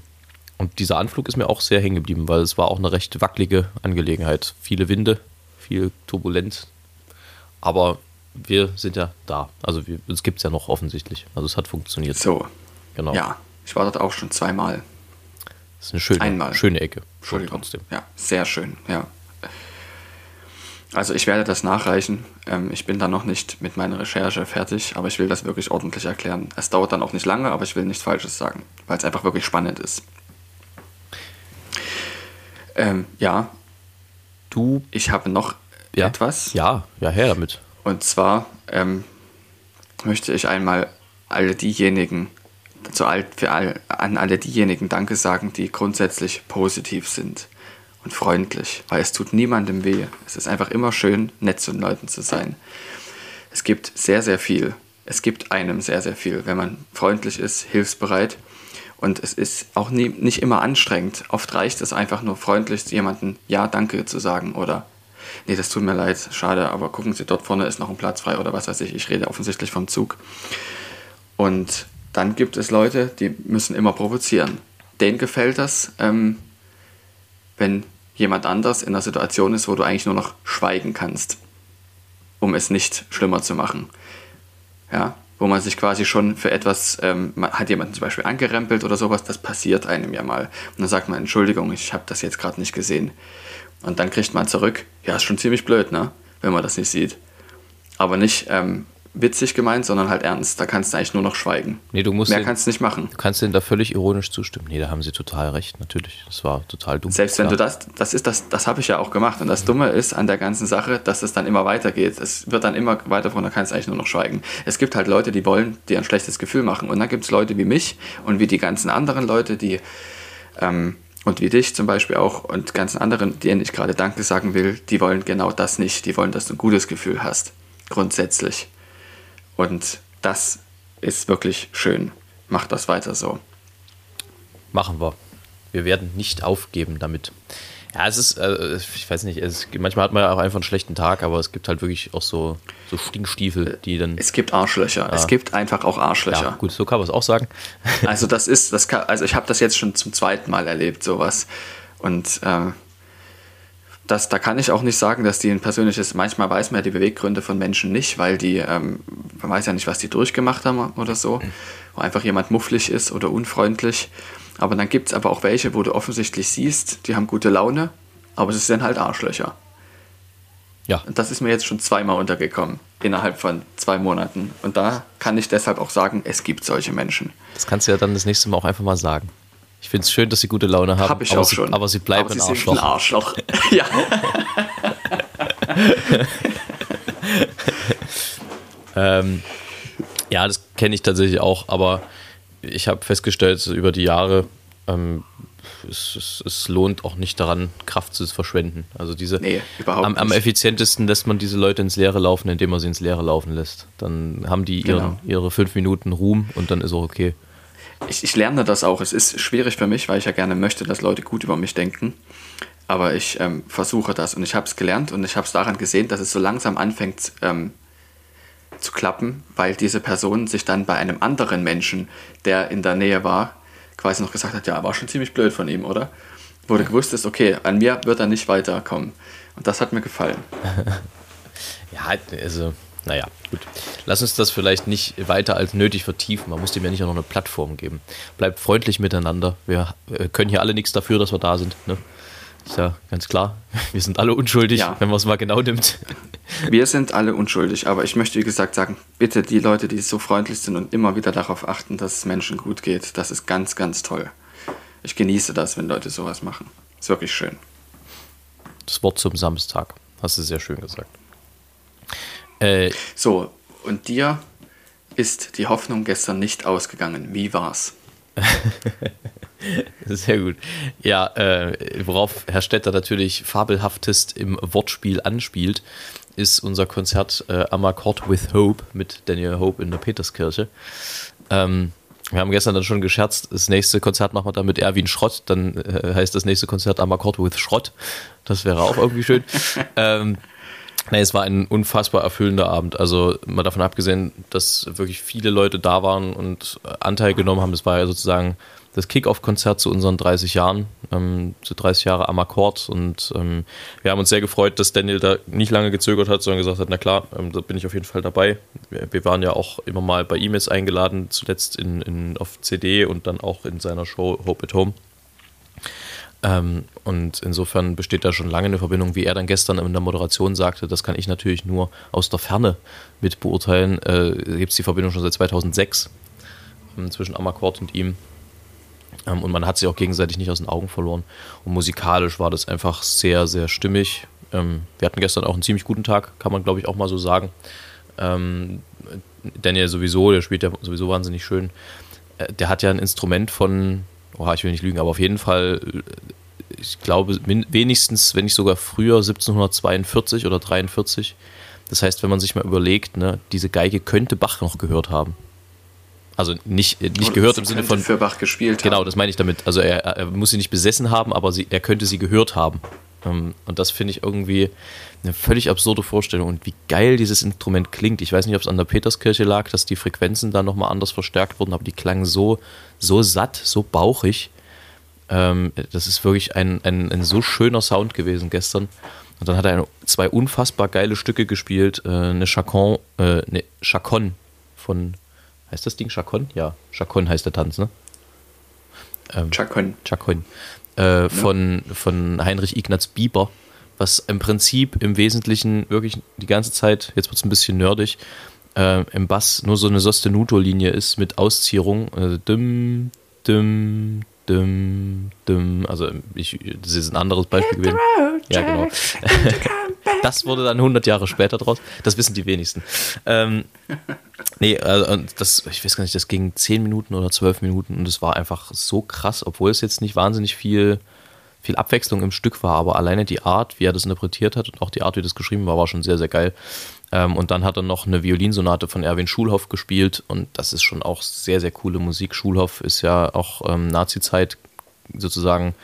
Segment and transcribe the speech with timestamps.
[0.57, 3.21] Und dieser Anflug ist mir auch sehr hängen geblieben, weil es war auch eine recht
[3.21, 4.55] wackelige Angelegenheit.
[4.63, 5.21] Viele Winde,
[5.59, 6.69] viel turbulent.
[7.61, 7.99] Aber
[8.35, 9.49] wir sind ja da.
[9.63, 11.27] Also wir, es gibt es ja noch offensichtlich.
[11.35, 12.17] Also es hat funktioniert.
[12.17, 12.47] So.
[12.95, 13.15] Genau.
[13.15, 13.37] Ja,
[13.67, 14.83] ich war dort auch schon zweimal.
[15.79, 16.55] Das ist eine schöne, Einmal.
[16.55, 17.03] schöne Ecke.
[17.21, 17.61] Entschuldigung.
[17.61, 17.81] Trotzdem.
[17.91, 19.07] Ja, sehr schön, ja.
[20.95, 22.25] Also ich werde das nachreichen.
[22.47, 25.71] Ähm, ich bin da noch nicht mit meiner Recherche fertig, aber ich will das wirklich
[25.73, 26.49] ordentlich erklären.
[26.57, 29.25] Es dauert dann auch nicht lange, aber ich will nichts Falsches sagen, weil es einfach
[29.25, 30.05] wirklich spannend ist.
[32.77, 33.51] Ähm, ja.
[34.51, 34.85] Du.
[34.93, 35.57] Ich habe noch
[35.97, 36.07] ja.
[36.07, 36.53] etwas.
[36.53, 37.61] Ja, ja, her damit.
[37.83, 39.05] Und zwar ähm,
[40.05, 40.89] möchte ich einmal
[41.29, 42.31] alle diejenigen,
[42.93, 47.49] zu all, für all, an alle diejenigen Danke sagen, die grundsätzlich positiv sind
[48.05, 50.07] und freundlich, weil es tut niemandem weh.
[50.27, 52.57] Es ist einfach immer schön, nett zu den Leuten zu sein.
[53.51, 54.75] Es gibt sehr, sehr viel.
[55.07, 58.37] Es gibt einem sehr, sehr viel, wenn man freundlich ist, hilfsbereit.
[58.97, 61.25] Und es ist auch nie, nicht immer anstrengend.
[61.29, 64.87] Oft reicht es einfach nur freundlich jemandem Ja, danke zu sagen oder
[65.47, 68.21] Nee, das tut mir leid, schade, aber gucken Sie, dort vorne ist noch ein Platz
[68.21, 68.95] frei oder was weiß ich.
[68.95, 70.17] Ich rede offensichtlich vom Zug.
[71.37, 74.59] Und dann gibt es Leute, die müssen immer provozieren.
[75.01, 76.39] Denen gefällt das, ähm,
[77.59, 81.39] wenn jemand anders in einer Situation ist, wo du eigentlich nur noch schweigen kannst,
[82.39, 83.91] um es nicht schlimmer zu machen.
[84.93, 88.85] Ja, wo man sich quasi schon für etwas, ähm, man hat jemanden zum Beispiel angerempelt
[88.85, 90.43] oder sowas, das passiert einem ja mal.
[90.71, 93.11] Und dann sagt man, Entschuldigung, ich habe das jetzt gerade nicht gesehen.
[93.83, 96.13] Und dann kriegt man zurück, ja, ist schon ziemlich blöd, ne?
[96.41, 97.19] Wenn man das nicht sieht.
[97.99, 100.61] Aber nicht, ähm, witzig gemeint, sondern halt ernst.
[100.61, 101.81] Da kannst du eigentlich nur noch schweigen.
[101.93, 103.09] Nee, du musst Mehr den, kannst du nicht machen.
[103.11, 104.67] Du kannst denen da völlig ironisch zustimmen.
[104.69, 106.23] Nee, da haben sie total recht, natürlich.
[106.27, 107.13] Das war total dumm.
[107.13, 107.57] Selbst wenn klar.
[107.57, 109.41] du das, das ist das, das habe ich ja auch gemacht.
[109.41, 112.19] Und das Dumme ist an der ganzen Sache, dass es dann immer weitergeht.
[112.19, 114.43] Es wird dann immer weiter von, da kannst du eigentlich nur noch schweigen.
[114.65, 116.91] Es gibt halt Leute, die wollen dir ein schlechtes Gefühl machen.
[116.91, 119.81] Und dann gibt es Leute wie mich und wie die ganzen anderen Leute, die
[120.61, 124.55] ähm, und wie dich zum Beispiel auch und ganzen anderen, denen ich gerade Danke sagen
[124.55, 126.05] will, die wollen genau das nicht.
[126.05, 127.53] Die wollen, dass du ein gutes Gefühl hast.
[127.89, 128.69] Grundsätzlich.
[129.57, 130.61] Und das
[131.01, 132.13] ist wirklich schön.
[132.49, 133.39] Macht das weiter so.
[134.73, 135.15] Machen wir.
[135.73, 137.33] Wir werden nicht aufgeben damit.
[137.95, 140.65] Ja, es ist, äh, ich weiß nicht, es, manchmal hat man ja auch einfach einen
[140.65, 142.59] schlechten Tag, aber es gibt halt wirklich auch so,
[142.91, 144.19] so Stinkstiefel, die dann.
[144.19, 145.07] Es gibt Arschlöcher.
[145.09, 145.15] Ja.
[145.15, 146.43] Es gibt einfach auch Arschlöcher.
[146.43, 147.47] Ja, gut, so kann man es auch sagen.
[148.07, 151.05] also das ist, das kann, also ich habe das jetzt schon zum zweiten Mal erlebt,
[151.05, 151.47] sowas.
[151.99, 152.73] Und äh,
[154.07, 156.83] das, da kann ich auch nicht sagen, dass die ein persönliches, manchmal weiß man ja
[156.83, 159.01] die Beweggründe von Menschen nicht, weil die, ähm,
[159.41, 161.41] man weiß ja nicht, was die durchgemacht haben oder so,
[161.95, 164.11] wo einfach jemand mufflig ist oder unfreundlich.
[164.59, 167.91] Aber dann gibt es aber auch welche, wo du offensichtlich siehst, die haben gute Laune,
[168.37, 169.55] aber es sind halt Arschlöcher.
[170.87, 171.03] Ja.
[171.07, 174.51] Und das ist mir jetzt schon zweimal untergekommen, innerhalb von zwei Monaten.
[174.63, 177.33] Und da kann ich deshalb auch sagen, es gibt solche Menschen.
[177.55, 179.31] Das kannst du ja dann das nächste Mal auch einfach mal sagen.
[179.85, 181.11] Ich finde es schön, dass sie gute Laune haben.
[181.11, 181.75] Hab ich aber auch sie, schon.
[181.75, 182.73] Aber sie bleiben aber sie ein Arschloch.
[182.73, 183.37] Ein Arschloch.
[183.71, 183.85] ja.
[189.21, 189.43] ähm,
[190.31, 192.01] ja, das kenne ich tatsächlich auch, aber
[192.63, 194.47] ich habe festgestellt über die Jahre,
[194.87, 195.23] ähm,
[195.87, 198.87] es, es, es, lohnt auch nicht daran, Kraft zu verschwenden.
[198.95, 202.71] Also diese nee, überhaupt am, am, effizientesten lässt man diese Leute ins Leere laufen, indem
[202.71, 203.87] man sie ins Leere laufen lässt.
[203.99, 205.41] Dann haben die ihren, genau.
[205.41, 207.35] ihre fünf Minuten Ruhm und dann ist auch okay
[208.09, 209.01] ich, ich lerne das auch.
[209.01, 211.75] Es ist schwierig für mich, weil ich ja gerne möchte, dass Leute gut über mich
[211.75, 212.15] denken.
[212.87, 215.79] Aber ich ähm, versuche das und ich habe es gelernt und ich habe es daran
[215.79, 217.73] gesehen, dass es so langsam anfängt ähm,
[218.79, 222.09] zu klappen, weil diese Person sich dann bei einem anderen Menschen,
[222.45, 223.57] der in der Nähe war,
[223.97, 226.11] quasi noch gesagt hat, ja, war schon ziemlich blöd von ihm, oder?
[226.69, 229.13] Wo du gewusst ist, okay, an mir wird er nicht weiterkommen.
[229.57, 230.37] Und das hat mir gefallen.
[231.93, 232.75] ja, also
[233.07, 233.61] naja, gut.
[234.07, 236.51] Lass uns das vielleicht nicht weiter als nötig vertiefen.
[236.51, 238.01] Man muss dem ja nicht auch noch eine Plattform geben.
[238.39, 239.57] Bleibt freundlich miteinander.
[239.67, 239.95] Wir
[240.33, 241.77] können hier alle nichts dafür, dass wir da sind.
[241.87, 241.97] Ne?
[242.67, 243.57] Ist ja ganz klar.
[243.93, 244.97] Wir sind alle unschuldig, ja.
[244.99, 245.99] wenn man es mal genau nimmt.
[246.71, 250.19] Wir sind alle unschuldig, aber ich möchte, wie gesagt, sagen, bitte die Leute, die so
[250.19, 253.77] freundlich sind und immer wieder darauf achten, dass es Menschen gut geht, das ist ganz,
[253.77, 254.31] ganz toll.
[255.03, 256.67] Ich genieße das, wenn Leute sowas machen.
[256.99, 257.57] Ist wirklich schön.
[258.87, 259.95] Das Wort zum Samstag.
[260.23, 261.09] Hast du sehr schön gesagt.
[262.65, 263.51] Äh, so,
[263.85, 264.39] und dir
[265.17, 267.35] ist die Hoffnung gestern nicht ausgegangen.
[267.35, 267.93] Wie war's?
[270.07, 270.57] Sehr gut.
[271.03, 275.83] Ja, äh, worauf Herr Stetter natürlich fabelhaftest im Wortspiel anspielt,
[276.37, 280.69] ist unser Konzert äh, Am Accord with Hope mit Daniel Hope in der Peterskirche.
[281.51, 281.93] Ähm,
[282.31, 285.43] wir haben gestern dann schon gescherzt, das nächste Konzert machen wir dann mit Erwin Schrott,
[285.47, 287.93] dann äh, heißt das nächste Konzert Am Accord with Schrott.
[288.45, 289.45] Das wäre auch irgendwie schön.
[289.97, 290.39] ähm,
[291.11, 292.99] Nee, es war ein unfassbar erfüllender Abend.
[292.99, 297.73] Also mal davon abgesehen, dass wirklich viele Leute da waren und Anteil genommen haben.
[297.73, 298.57] Das war ja sozusagen
[298.95, 302.89] das Kick-Off-Konzert zu unseren 30 Jahren, ähm, zu 30 Jahre am Akkord.
[302.89, 303.65] Und ähm,
[304.03, 306.89] wir haben uns sehr gefreut, dass Daniel da nicht lange gezögert hat, sondern gesagt hat,
[306.89, 308.59] na klar, ähm, da bin ich auf jeden Fall dabei.
[308.91, 313.05] Wir, wir waren ja auch immer mal bei E-Mails eingeladen, zuletzt in, in, auf CD
[313.05, 314.95] und dann auch in seiner Show Hope at Home.
[316.45, 320.03] Ähm, und insofern besteht da schon lange eine Verbindung, wie er dann gestern in der
[320.03, 320.87] Moderation sagte.
[320.87, 322.77] Das kann ich natürlich nur aus der Ferne
[323.23, 323.99] mit beurteilen.
[324.03, 326.11] Äh, Gibt es die Verbindung schon seit 2006
[326.99, 328.17] ähm, zwischen Amakord und ihm.
[329.27, 331.25] Ähm, und man hat sich auch gegenseitig nicht aus den Augen verloren.
[331.65, 334.27] Und musikalisch war das einfach sehr, sehr stimmig.
[334.53, 337.09] Ähm, wir hatten gestern auch einen ziemlich guten Tag, kann man glaube ich auch mal
[337.09, 337.49] so sagen.
[338.19, 338.83] Ähm,
[339.61, 341.71] Daniel sowieso, der spielt ja sowieso wahnsinnig schön.
[342.37, 344.05] Äh, der hat ja ein Instrument von
[344.39, 345.81] oh, ich will nicht lügen, aber auf jeden Fall,
[346.79, 351.35] ich glaube, wenigstens, wenn nicht sogar früher, 1742 oder 43.
[351.89, 355.37] Das heißt, wenn man sich mal überlegt, ne, diese Geige könnte Bach noch gehört haben.
[356.37, 357.99] Also nicht, äh, nicht gehört im Sinne von.
[358.01, 359.05] Für Bach gespielt Genau, haben.
[359.05, 359.59] das meine ich damit.
[359.67, 362.81] Also er, er, muss sie nicht besessen haben, aber sie, er könnte sie gehört haben.
[363.25, 364.71] Ähm, und das finde ich irgendwie
[365.23, 366.49] eine völlig absurde Vorstellung.
[366.49, 368.23] Und wie geil dieses Instrument klingt.
[368.23, 371.11] Ich weiß nicht, ob es an der Peterskirche lag, dass die Frequenzen da nochmal anders
[371.11, 372.59] verstärkt wurden, aber die klangen so,
[372.99, 374.51] so satt, so bauchig.
[375.29, 378.89] Ähm, das ist wirklich ein, ein, ein so schöner Sound gewesen gestern.
[379.41, 382.03] Und dann hat er zwei unfassbar geile Stücke gespielt.
[382.05, 384.35] Äh, eine Chacon, äh, eine Chacon
[384.77, 385.15] von,
[385.71, 386.49] heißt das Ding Chacon?
[386.55, 387.89] Ja, Chacon heißt der Tanz, ne?
[389.33, 389.95] Ähm, Chacon.
[390.05, 390.45] Chacon
[390.97, 393.51] äh, von, von Heinrich Ignaz Bieber,
[393.99, 398.19] was im Prinzip im Wesentlichen wirklich die ganze Zeit, jetzt wird es ein bisschen nerdig,
[398.77, 402.09] äh, im Bass nur so eine Sostenuto-Linie ist mit Auszierung.
[402.15, 403.11] Also dim,
[403.47, 405.87] dim, dim, dim.
[405.87, 407.99] Also ich, das ist ein anderes Beispiel gewesen.
[408.51, 408.89] Ja, genau.
[410.23, 411.79] Das wurde dann 100 Jahre später draus.
[412.03, 412.83] Das wissen die wenigsten.
[413.27, 413.65] Ähm,
[414.61, 418.09] nee, also das, ich weiß gar nicht, das ging 10 Minuten oder 12 Minuten und
[418.09, 421.01] es war einfach so krass, obwohl es jetzt nicht wahnsinnig viel,
[421.63, 424.83] viel Abwechslung im Stück war, aber alleine die Art, wie er das interpretiert hat und
[424.83, 426.53] auch die Art, wie das geschrieben war, war schon sehr, sehr geil.
[427.13, 430.83] Ähm, und dann hat er noch eine Violinsonate von Erwin Schulhoff gespielt und das ist
[430.83, 432.35] schon auch sehr, sehr coole Musik.
[432.35, 434.59] Schulhoff ist ja auch ähm, Nazi-Zeit
[435.17, 435.75] sozusagen,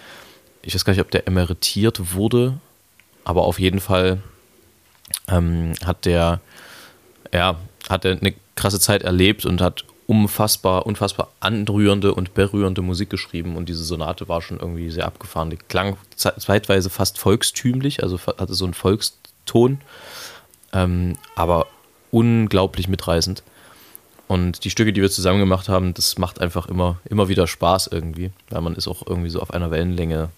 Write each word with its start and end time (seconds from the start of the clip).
ich 0.63 0.75
weiß 0.75 0.85
gar 0.85 0.93
nicht, 0.93 1.03
ob 1.03 1.11
der 1.11 1.27
emeritiert 1.27 2.15
wurde, 2.15 2.59
aber 3.25 3.43
auf 3.43 3.59
jeden 3.59 3.81
Fall 3.81 4.23
ähm, 5.29 5.73
hat 5.85 6.05
der, 6.05 6.41
ja, 7.33 7.57
hat 7.89 8.05
er 8.05 8.13
eine 8.13 8.35
krasse 8.57 8.81
Zeit 8.81 9.03
erlebt 9.03 9.45
und 9.47 9.61
hat 9.61 9.85
unfassbar, 10.07 10.87
unfassbar 10.87 11.29
anrührende 11.39 12.15
und 12.15 12.35
berührende 12.35 12.83
Musik 12.83 13.11
geschrieben 13.11 13.57
und 13.57 13.69
diese 13.69 13.85
Sonate 13.85 14.29
war 14.29 14.43
schon 14.43 14.59
irgendwie 14.59 14.91
sehr 14.91 15.07
abgefahren. 15.07 15.51
Die 15.51 15.57
klang 15.57 15.97
zeitweise 16.17 16.91
fast 16.91 17.19
volkstümlich, 17.19 18.03
also 18.03 18.19
hatte 18.19 18.55
so 18.55 18.65
einen 18.65 18.75
Volkston, 18.75 19.81
ähm, 20.73 21.17
aber 21.37 21.69
unglaublich 22.11 22.89
mitreißend. 22.89 23.45
Und 24.31 24.63
die 24.63 24.71
Stücke, 24.71 24.93
die 24.93 25.03
wir 25.03 25.11
zusammen 25.11 25.41
gemacht 25.41 25.69
haben, 25.69 25.93
das 25.93 26.17
macht 26.17 26.41
einfach 26.41 26.69
immer, 26.69 27.01
immer 27.05 27.29
wieder 27.29 27.49
Spaß 27.49 27.89
irgendwie, 27.89 28.31
weil 28.49 28.61
man 28.61 28.77
ist 28.77 28.87
auch 28.87 29.05
irgendwie 29.05 29.29
so 29.29 29.41
auf 29.41 29.53
einer 29.53 29.73
Wellenlänge. 29.73 30.29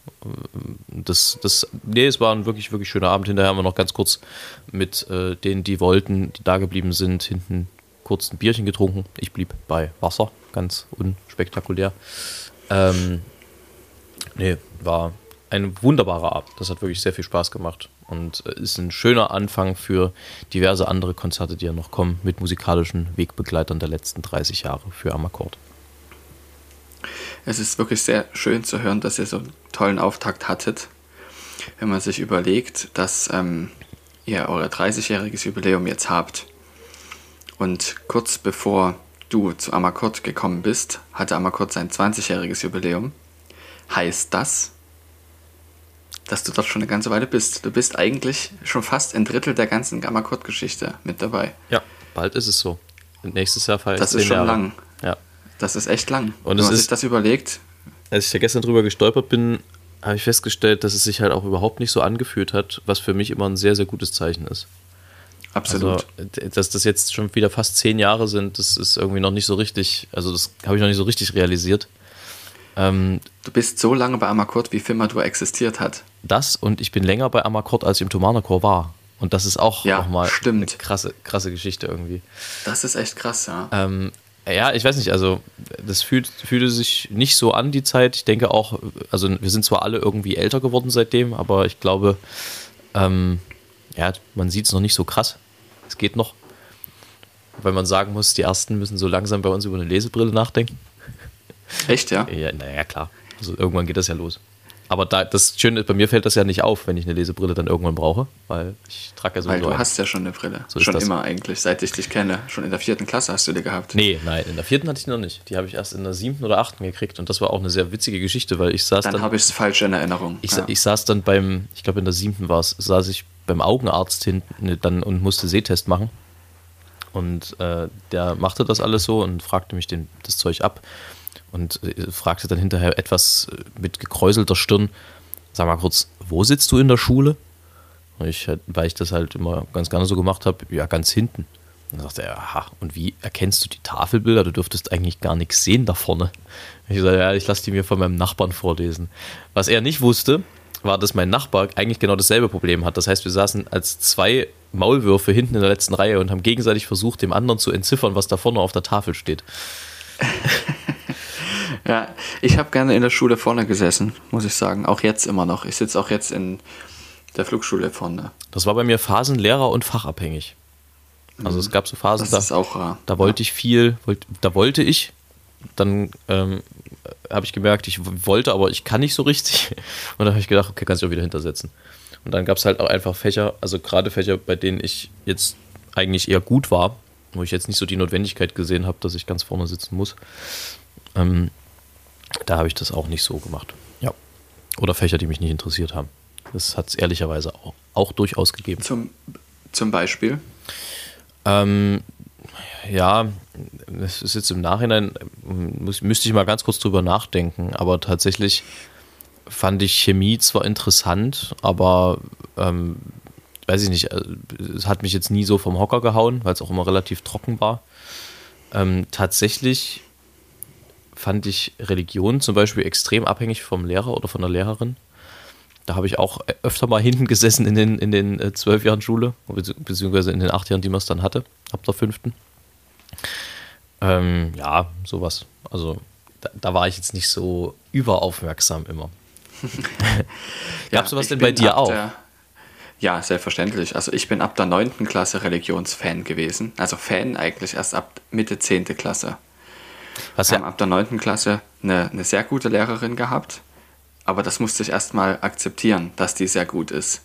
Das, 0.88 1.38
das, 1.42 1.68
nee, 1.83 2.07
es 2.07 2.18
war 2.18 2.35
ein 2.35 2.46
wirklich, 2.46 2.72
wirklich 2.72 2.88
schöner 2.88 3.11
Abend. 3.11 3.26
Hinterher 3.26 3.50
haben 3.50 3.59
wir 3.59 3.62
noch 3.62 3.74
ganz 3.74 3.92
kurz 3.92 4.20
mit 4.70 5.07
äh, 5.11 5.37
denen, 5.37 5.62
die 5.62 5.78
wollten, 5.78 6.33
die 6.33 6.42
da 6.42 6.57
geblieben 6.57 6.94
sind, 6.94 7.22
hinten 7.22 7.68
kurz 8.02 8.33
ein 8.33 8.38
Bierchen 8.38 8.64
getrunken. 8.64 9.05
Ich 9.18 9.31
blieb 9.33 9.52
bei 9.68 9.90
Wasser, 10.00 10.33
ganz 10.52 10.87
unspektakulär. 10.92 11.92
Ähm, 12.70 13.20
nee, 14.37 14.57
war 14.81 15.12
ein 15.50 15.74
wunderbarer 15.83 16.35
Abend. 16.35 16.50
Das 16.59 16.70
hat 16.70 16.81
wirklich 16.81 17.02
sehr 17.02 17.12
viel 17.12 17.24
Spaß 17.24 17.50
gemacht 17.50 17.90
und 18.06 18.44
äh, 18.46 18.60
ist 18.60 18.78
ein 18.78 18.90
schöner 18.90 19.30
Anfang 19.30 19.76
für 19.76 20.12
diverse 20.52 20.88
andere 20.88 21.14
Konzerte, 21.14 21.56
die 21.56 21.66
ja 21.66 21.72
noch 21.72 21.90
kommen, 21.90 22.20
mit 22.22 22.40
musikalischen 22.40 23.08
Wegbegleitern 23.16 23.78
der 23.78 23.88
letzten 23.88 24.22
30 24.22 24.62
Jahre 24.62 24.90
für 24.90 25.12
Amakord. 25.12 25.56
Es 27.44 27.58
ist 27.58 27.78
wirklich 27.78 28.02
sehr 28.02 28.26
schön 28.32 28.64
zu 28.64 28.82
hören, 28.82 29.00
dass 29.00 29.18
ihr 29.18 29.26
so 29.26 29.38
einen 29.38 29.52
tollen 29.72 29.98
Auftakt 29.98 30.48
hattet. 30.48 30.88
Wenn 31.78 31.88
man 31.88 32.00
sich 32.00 32.20
überlegt, 32.20 32.90
dass 32.94 33.28
ähm, 33.32 33.70
ihr 34.24 34.48
euer 34.48 34.68
30-jähriges 34.68 35.46
Jubiläum 35.46 35.86
jetzt 35.86 36.10
habt 36.10 36.46
und 37.58 37.96
kurz 38.08 38.38
bevor 38.38 38.96
du 39.28 39.52
zu 39.52 39.72
Amakord 39.72 40.24
gekommen 40.24 40.62
bist, 40.62 41.00
hatte 41.12 41.36
Amakord 41.36 41.72
sein 41.72 41.90
20-jähriges 41.90 42.62
Jubiläum. 42.62 43.12
Heißt 43.94 44.32
das, 44.32 44.72
dass 46.28 46.42
du 46.44 46.52
dort 46.52 46.66
schon 46.66 46.82
eine 46.82 46.88
ganze 46.88 47.11
Weile 47.11 47.26
bist. 47.26 47.64
Du 47.64 47.70
bist 47.70 47.98
eigentlich 47.98 48.50
schon 48.64 48.82
fast 48.82 49.14
ein 49.14 49.24
Drittel 49.24 49.54
der 49.54 49.66
ganzen 49.66 50.00
Gamma-Code-Geschichte 50.00 50.94
mit 51.04 51.20
dabei. 51.20 51.52
Ja, 51.68 51.82
bald 52.14 52.35
ist 52.35 52.46
es 52.46 52.58
so. 52.58 52.78
Nächstes 53.22 53.66
Jahr 53.66 53.78
feiere 53.78 53.94
ich 53.94 54.00
Das 54.00 54.14
ist 54.14 54.24
schon 54.24 54.37
Jahre. 54.37 54.46
lang. 54.46 54.72
Ja. 55.02 55.16
Das 55.58 55.76
ist 55.76 55.87
echt 55.87 56.11
lang. 56.11 56.35
Und 56.44 56.58
du 56.58 56.64
hast 56.64 56.76
sich 56.76 56.87
das 56.88 57.02
überlegt. 57.02 57.61
Als 58.11 58.26
ich 58.26 58.32
ja 58.32 58.40
gestern 58.40 58.62
drüber 58.62 58.82
gestolpert 58.82 59.28
bin, 59.28 59.61
habe 60.02 60.16
ich 60.16 60.22
festgestellt, 60.24 60.85
dass 60.85 60.94
es 60.94 61.04
sich 61.04 61.20
halt 61.20 61.32
auch 61.32 61.44
überhaupt 61.44 61.80
nicht 61.80 61.92
so 61.92 62.00
angefühlt 62.00 62.52
hat, 62.52 62.82
was 62.87 62.98
für 62.98 63.14
mich 63.14 63.30
immer 63.30 63.48
ein 63.48 63.56
sehr, 63.56 63.76
sehr 63.76 63.87
gutes 63.87 64.12
Zeichen 64.12 64.46
ist. 64.46 64.66
Absolut. 65.54 66.06
Also, 66.16 66.48
dass 66.54 66.70
das 66.70 66.85
jetzt 66.85 67.14
schon 67.14 67.35
wieder 67.35 67.50
fast 67.50 67.76
zehn 67.76 67.98
Jahre 67.98 68.26
sind, 68.26 68.58
das 68.58 68.76
ist 68.76 68.96
irgendwie 68.96 69.20
noch 69.20 69.30
nicht 69.30 69.46
so 69.46 69.54
richtig, 69.54 70.08
also 70.12 70.32
das 70.32 70.50
habe 70.66 70.76
ich 70.76 70.80
noch 70.80 70.88
nicht 70.88 70.96
so 70.96 71.02
richtig 71.04 71.35
realisiert. 71.35 71.88
Ähm, 72.76 73.20
du 73.44 73.50
bist 73.50 73.78
so 73.78 73.94
lange 73.94 74.18
bei 74.18 74.28
Amakurt, 74.28 74.72
wie 74.72 74.80
Firmadur 74.80 75.24
existiert 75.24 75.80
hat. 75.80 76.02
Das 76.22 76.56
und 76.56 76.80
ich 76.80 76.92
bin 76.92 77.02
länger 77.02 77.28
bei 77.30 77.44
Amakurt, 77.44 77.85
als 77.85 77.98
ich 77.98 78.02
im 78.02 78.08
Thomanerchor 78.08 78.62
war. 78.62 78.94
Und 79.18 79.35
das 79.35 79.44
ist 79.46 79.56
auch 79.56 79.85
ja, 79.85 79.98
nochmal 79.98 80.28
eine 80.44 80.66
krasse, 80.66 81.14
krasse 81.22 81.50
Geschichte 81.52 81.87
irgendwie. 81.87 82.22
Das 82.64 82.82
ist 82.82 82.96
echt 82.96 83.14
krass, 83.14 83.46
ja. 83.46 83.68
Ähm, 83.70 84.11
ja, 84.48 84.72
ich 84.72 84.82
weiß 84.82 84.96
nicht, 84.96 85.12
also 85.12 85.40
das 85.87 86.02
fühlt, 86.02 86.26
fühlte 86.26 86.68
sich 86.68 87.08
nicht 87.12 87.37
so 87.37 87.52
an, 87.52 87.70
die 87.70 87.85
Zeit. 87.85 88.16
Ich 88.16 88.24
denke 88.24 88.50
auch, 88.50 88.80
also 89.12 89.30
wir 89.40 89.50
sind 89.50 89.64
zwar 89.64 89.82
alle 89.82 89.98
irgendwie 89.98 90.37
älter 90.37 90.61
geworden 90.61 90.90
seitdem, 90.90 91.35
aber 91.35 91.66
ich 91.66 91.78
glaube, 91.78 92.16
ähm, 92.94 93.38
ja, 93.96 94.12
man 94.35 94.50
sieht 94.50 94.66
es 94.66 94.72
noch 94.72 94.80
nicht 94.80 94.94
so 94.94 95.04
krass. 95.04 95.37
Es 95.87 95.98
geht 95.98 96.16
noch. 96.16 96.35
Weil 97.62 97.72
man 97.72 97.87
sagen 97.87 98.12
muss, 98.14 98.35
die 98.35 98.42
Ersten 98.42 98.78
müssen 98.78 98.98
so 98.98 99.06
langsam 99.06 99.42
bei 99.42 99.50
uns 99.50 99.64
über 99.64 99.76
eine 99.76 99.85
Lesebrille 99.85 100.32
nachdenken. 100.32 100.78
Echt, 101.88 102.11
ja? 102.11 102.26
ja 102.28 102.52
naja, 102.52 102.85
klar. 102.85 103.11
Also 103.38 103.56
irgendwann 103.56 103.87
geht 103.87 103.96
das 103.96 104.08
ja 104.08 104.14
los. 104.14 104.40
Aber 104.92 105.06
da, 105.06 105.24
das 105.24 105.54
Schöne 105.56 105.80
ist, 105.80 105.87
bei 105.87 105.94
mir 105.94 106.06
fällt 106.06 106.26
das 106.26 106.35
ja 106.35 106.44
nicht 106.44 106.62
auf, 106.62 106.87
wenn 106.87 106.98
ich 106.98 107.06
eine 107.06 107.14
Lesebrille 107.14 107.54
dann 107.54 107.66
irgendwann 107.66 107.94
brauche, 107.94 108.26
weil 108.46 108.74
ich 108.90 109.12
trage 109.16 109.37
ja 109.37 109.42
so. 109.42 109.48
Weil 109.48 109.62
du 109.62 109.68
ein. 109.68 109.78
hast 109.78 109.96
ja 109.96 110.04
schon 110.04 110.20
eine 110.20 110.32
Brille. 110.32 110.66
So 110.68 110.80
schon 110.80 110.94
immer 110.96 111.22
eigentlich, 111.22 111.61
seit 111.61 111.82
ich 111.82 111.92
dich 111.92 112.11
kenne. 112.11 112.40
Schon 112.48 112.62
in 112.62 112.68
der 112.68 112.78
vierten 112.78 113.06
Klasse 113.06 113.32
hast 113.32 113.48
du 113.48 113.54
die 113.54 113.62
gehabt. 113.62 113.94
Nee, 113.94 114.20
nein, 114.22 114.44
in 114.50 114.56
der 114.56 114.66
vierten 114.66 114.88
hatte 114.90 114.98
ich 114.98 115.04
die 115.04 115.11
noch 115.11 115.16
nicht. 115.16 115.48
Die 115.48 115.56
habe 115.56 115.66
ich 115.66 115.74
erst 115.74 115.94
in 115.94 116.04
der 116.04 116.12
siebten 116.12 116.44
oder 116.44 116.58
achten 116.58 116.85
gekriegt 116.85 117.18
und 117.18 117.30
das 117.30 117.40
war 117.40 117.50
auch 117.50 117.58
eine 117.58 117.70
sehr 117.70 117.90
witzige 117.90 118.20
Geschichte, 118.20 118.58
weil 118.58 118.74
ich 118.74 118.85
saß 118.85 119.04
dann. 119.04 119.14
Dann 119.14 119.22
habe 119.22 119.35
ich 119.35 119.42
es 119.42 119.50
falsch 119.50 119.80
in 119.80 119.94
Erinnerung. 119.94 120.38
Ich, 120.42 120.52
ja. 120.52 120.64
ich 120.66 120.80
saß 120.82 121.06
dann 121.06 121.22
beim, 121.22 121.68
ich 121.74 121.82
glaube 121.82 122.00
in 122.00 122.04
der 122.04 122.12
siebten 122.12 122.50
war 122.50 122.61
es, 122.61 122.76
saß 122.78 123.08
ich 123.08 123.24
beim 123.46 123.62
Augenarzt 123.62 124.24
hinten 124.24 124.66
ne, 124.66 124.76
dann 124.76 125.02
und 125.02 125.22
musste 125.22 125.48
Sehtest 125.48 125.88
machen. 125.88 126.11
Und 127.14 127.58
äh, 127.61 127.88
der 128.11 128.35
machte 128.35 128.66
das 128.66 128.80
alles 128.82 129.04
so 129.04 129.22
und 129.22 129.42
fragte 129.42 129.74
mich 129.74 129.87
den, 129.87 130.08
das 130.22 130.37
Zeug 130.37 130.61
ab 130.61 130.82
und 131.52 131.80
äh, 131.82 132.10
fragte 132.10 132.48
dann 132.48 132.58
hinterher 132.58 132.98
etwas 132.98 133.48
äh, 133.52 133.62
mit 133.80 134.00
gekräuselter 134.00 134.56
Stirn, 134.56 134.90
sag 135.52 135.66
mal 135.66 135.76
kurz, 135.76 136.08
wo 136.18 136.42
sitzt 136.44 136.72
du 136.72 136.78
in 136.78 136.88
der 136.88 136.96
Schule? 136.96 137.36
Und 138.18 138.26
ich, 138.26 138.48
weil 138.66 138.86
ich 138.86 138.94
das 138.94 139.12
halt 139.12 139.34
immer 139.34 139.66
ganz 139.72 139.90
gerne 139.90 140.06
so 140.06 140.16
gemacht 140.16 140.46
habe, 140.46 140.58
ja, 140.70 140.86
ganz 140.86 141.10
hinten. 141.10 141.46
Und 141.90 141.98
dann 141.98 142.08
sagte 142.08 142.22
er, 142.22 142.38
aha, 142.38 142.66
und 142.80 142.96
wie 142.96 143.14
erkennst 143.20 143.64
du 143.64 143.68
die 143.68 143.80
Tafelbilder? 143.82 144.44
Du 144.44 144.52
dürftest 144.52 144.92
eigentlich 144.92 145.20
gar 145.20 145.36
nichts 145.36 145.62
sehen 145.62 145.84
da 145.84 145.94
vorne. 145.94 146.30
Ich 146.88 147.00
sage, 147.00 147.18
ja, 147.18 147.34
ich 147.34 147.46
lasse 147.46 147.64
die 147.64 147.70
mir 147.70 147.84
von 147.84 147.98
meinem 147.98 148.16
Nachbarn 148.16 148.52
vorlesen. 148.52 149.10
Was 149.52 149.68
er 149.68 149.82
nicht 149.82 150.00
wusste, 150.00 150.42
war, 150.82 150.98
dass 150.98 151.14
mein 151.14 151.28
Nachbar 151.28 151.68
eigentlich 151.76 151.98
genau 151.98 152.16
dasselbe 152.16 152.48
Problem 152.48 152.84
hat. 152.84 152.96
Das 152.96 153.06
heißt, 153.06 153.24
wir 153.24 153.32
saßen 153.32 153.68
als 153.68 154.00
zwei 154.00 154.48
Maulwürfe 154.72 155.32
hinten 155.32 155.54
in 155.54 155.60
der 155.60 155.70
letzten 155.70 155.94
Reihe 155.94 156.18
und 156.18 156.30
haben 156.30 156.42
gegenseitig 156.42 156.86
versucht, 156.86 157.22
dem 157.22 157.32
anderen 157.32 157.58
zu 157.58 157.70
entziffern, 157.72 158.14
was 158.14 158.26
da 158.26 158.36
vorne 158.36 158.60
auf 158.60 158.72
der 158.72 158.82
Tafel 158.82 159.14
steht. 159.14 159.44
Ja, 161.86 162.08
ich 162.40 162.58
habe 162.58 162.70
gerne 162.70 162.94
in 162.94 163.02
der 163.02 163.10
Schule 163.10 163.36
vorne 163.36 163.66
gesessen, 163.66 164.12
muss 164.30 164.44
ich 164.44 164.54
sagen. 164.54 164.86
Auch 164.86 165.00
jetzt 165.00 165.26
immer 165.26 165.46
noch. 165.46 165.64
Ich 165.64 165.76
sitze 165.76 165.98
auch 165.98 166.10
jetzt 166.10 166.30
in 166.30 166.60
der 167.36 167.44
Flugschule 167.44 167.90
vorne. 167.90 168.30
Das 168.50 168.66
war 168.66 168.74
bei 168.74 168.84
mir 168.84 168.98
phasenlehrer 168.98 169.70
und 169.70 169.84
fachabhängig. 169.84 170.56
Also 171.44 171.58
es 171.58 171.70
gab 171.70 171.88
so 171.88 171.96
Phasen, 171.96 172.28
das 172.30 172.44
ist 172.44 172.52
auch 172.52 172.76
rar. 172.76 172.98
da 173.06 173.18
wollte 173.18 173.42
ich 173.42 173.52
viel, 173.52 173.96
da 174.42 174.54
wollte 174.54 174.82
ich, 174.82 175.12
dann 175.76 176.10
ähm, 176.28 176.62
habe 177.30 177.46
ich 177.46 177.52
gemerkt, 177.52 177.88
ich 177.88 178.00
wollte, 178.26 178.52
aber 178.52 178.70
ich 178.70 178.84
kann 178.84 179.00
nicht 179.00 179.14
so 179.14 179.22
richtig. 179.22 179.70
Und 180.18 180.26
dann 180.26 180.34
habe 180.34 180.40
ich 180.40 180.48
gedacht, 180.48 180.70
okay, 180.70 180.84
kannst 180.84 181.02
du 181.02 181.06
auch 181.06 181.10
wieder 181.10 181.22
hintersetzen. 181.22 181.70
Und 182.24 182.32
dann 182.32 182.44
gab 182.44 182.58
es 182.58 182.64
halt 182.64 182.80
auch 182.80 182.86
einfach 182.86 183.16
Fächer, 183.16 183.54
also 183.60 183.80
gerade 183.80 184.10
Fächer, 184.10 184.36
bei 184.36 184.54
denen 184.54 184.82
ich 184.82 185.10
jetzt 185.24 185.56
eigentlich 185.94 186.30
eher 186.30 186.40
gut 186.40 186.70
war, 186.70 186.96
wo 187.32 187.42
ich 187.42 187.50
jetzt 187.50 187.66
nicht 187.66 187.78
so 187.78 187.86
die 187.86 187.96
Notwendigkeit 187.96 188.54
gesehen 188.54 188.86
habe, 188.86 188.98
dass 189.00 189.14
ich 189.14 189.26
ganz 189.26 189.42
vorne 189.42 189.66
sitzen 189.66 189.96
muss. 189.96 190.14
Ähm, 191.16 191.50
da 192.46 192.58
habe 192.58 192.68
ich 192.68 192.74
das 192.74 192.92
auch 192.92 193.08
nicht 193.08 193.22
so 193.22 193.38
gemacht. 193.38 193.74
Ja. 194.00 194.12
Oder 194.78 194.94
Fächer, 194.94 195.18
die 195.18 195.26
mich 195.26 195.40
nicht 195.40 195.50
interessiert 195.50 195.94
haben. 195.94 196.08
Das 196.52 196.76
hat 196.76 196.88
es 196.88 196.94
ehrlicherweise 196.94 197.54
auch, 197.54 197.74
auch, 197.94 198.12
durchaus 198.12 198.52
gegeben. 198.52 198.82
Zum, 198.82 199.10
zum 199.72 199.90
Beispiel? 199.90 200.38
Ähm, 201.44 202.02
ja, 202.90 203.28
das 203.86 204.22
ist 204.22 204.34
jetzt 204.34 204.50
im 204.50 204.60
Nachhinein, 204.60 205.12
muss, 205.42 206.02
müsste 206.02 206.28
ich 206.28 206.34
mal 206.34 206.44
ganz 206.44 206.64
kurz 206.64 206.78
drüber 206.78 207.02
nachdenken, 207.02 207.74
aber 207.74 208.00
tatsächlich 208.00 208.64
fand 209.46 209.82
ich 209.82 209.94
Chemie 209.94 210.38
zwar 210.38 210.64
interessant, 210.64 211.54
aber 211.62 212.18
ähm, 212.56 212.96
weiß 213.66 213.82
ich 213.82 213.88
nicht, 213.90 214.10
äh, 214.10 214.22
es 214.76 214.86
hat 214.86 215.02
mich 215.02 215.12
jetzt 215.12 215.30
nie 215.30 215.44
so 215.44 215.58
vom 215.58 215.78
Hocker 215.78 216.00
gehauen, 216.00 216.40
weil 216.44 216.52
es 216.52 216.62
auch 216.62 216.70
immer 216.70 216.86
relativ 216.86 217.22
trocken 217.22 217.60
war. 217.60 217.82
Ähm, 218.72 219.06
tatsächlich 219.10 220.02
fand 221.22 221.46
ich 221.46 221.72
Religion 221.78 222.40
zum 222.40 222.56
Beispiel 222.56 222.85
extrem 222.85 223.24
abhängig 223.24 223.62
vom 223.62 223.85
Lehrer 223.85 224.08
oder 224.08 224.26
von 224.26 224.40
der 224.40 224.50
Lehrerin. 224.50 224.96
Da 225.87 225.94
habe 225.94 226.06
ich 226.06 226.18
auch 226.18 226.40
öfter 226.64 226.88
mal 226.88 227.00
hinten 227.08 227.28
gesessen 227.28 227.64
in 227.64 227.76
den, 227.76 227.98
in 228.00 228.11
den 228.11 228.40
äh, 228.40 228.52
zwölf 228.52 228.85
Jahren 228.85 229.00
Schule, 229.00 229.32
beziehungsweise 229.46 230.32
in 230.32 230.40
den 230.40 230.50
acht 230.50 230.68
Jahren, 230.68 230.82
die 230.82 230.88
man 230.88 230.98
es 230.98 231.06
dann 231.06 231.22
hatte, 231.22 231.44
ab 231.70 231.85
der 231.85 231.94
fünften. 231.94 232.35
Ähm, 234.00 234.52
ja, 234.56 234.90
sowas. 235.04 235.46
Also 235.70 235.98
da, 236.40 236.50
da, 236.61 236.74
war 236.74 236.88
ich 236.88 236.96
jetzt 236.96 237.14
nicht 237.14 237.28
so 237.28 237.76
überaufmerksam 237.92 238.85
immer. 238.88 239.08
Gab 240.90 241.04
es 241.04 241.11
sowas 241.12 241.28
denn 241.28 241.38
bei 241.38 241.52
dir 241.52 241.76
auch? 241.76 241.87
Der, 241.87 242.12
ja, 242.98 243.22
selbstverständlich. 243.22 243.94
Also 243.94 244.12
ich 244.12 244.26
bin 244.26 244.40
ab 244.40 244.56
der 244.56 244.66
neunten 244.66 245.06
Klasse 245.06 245.44
Religionsfan 245.44 246.24
gewesen. 246.24 246.72
Also 246.78 246.96
Fan 246.96 247.37
eigentlich 247.37 247.74
erst 247.74 247.94
ab 247.94 248.20
Mitte 248.32 248.58
zehnte 248.58 248.96
Klasse. 248.96 249.38
Was 250.37 250.51
ja 250.51 250.57
haben 250.57 250.64
ab 250.64 250.79
der 250.79 250.87
9. 250.87 251.18
Klasse 251.18 251.61
eine, 251.83 252.11
eine 252.11 252.25
sehr 252.25 252.44
gute 252.44 252.68
Lehrerin 252.68 253.16
gehabt, 253.16 253.61
aber 254.25 254.42
das 254.42 254.61
musste 254.61 254.83
ich 254.83 254.90
erstmal 254.90 255.38
akzeptieren, 255.40 256.12
dass 256.16 256.35
die 256.35 256.46
sehr 256.46 256.66
gut 256.66 256.90
ist. 256.90 257.22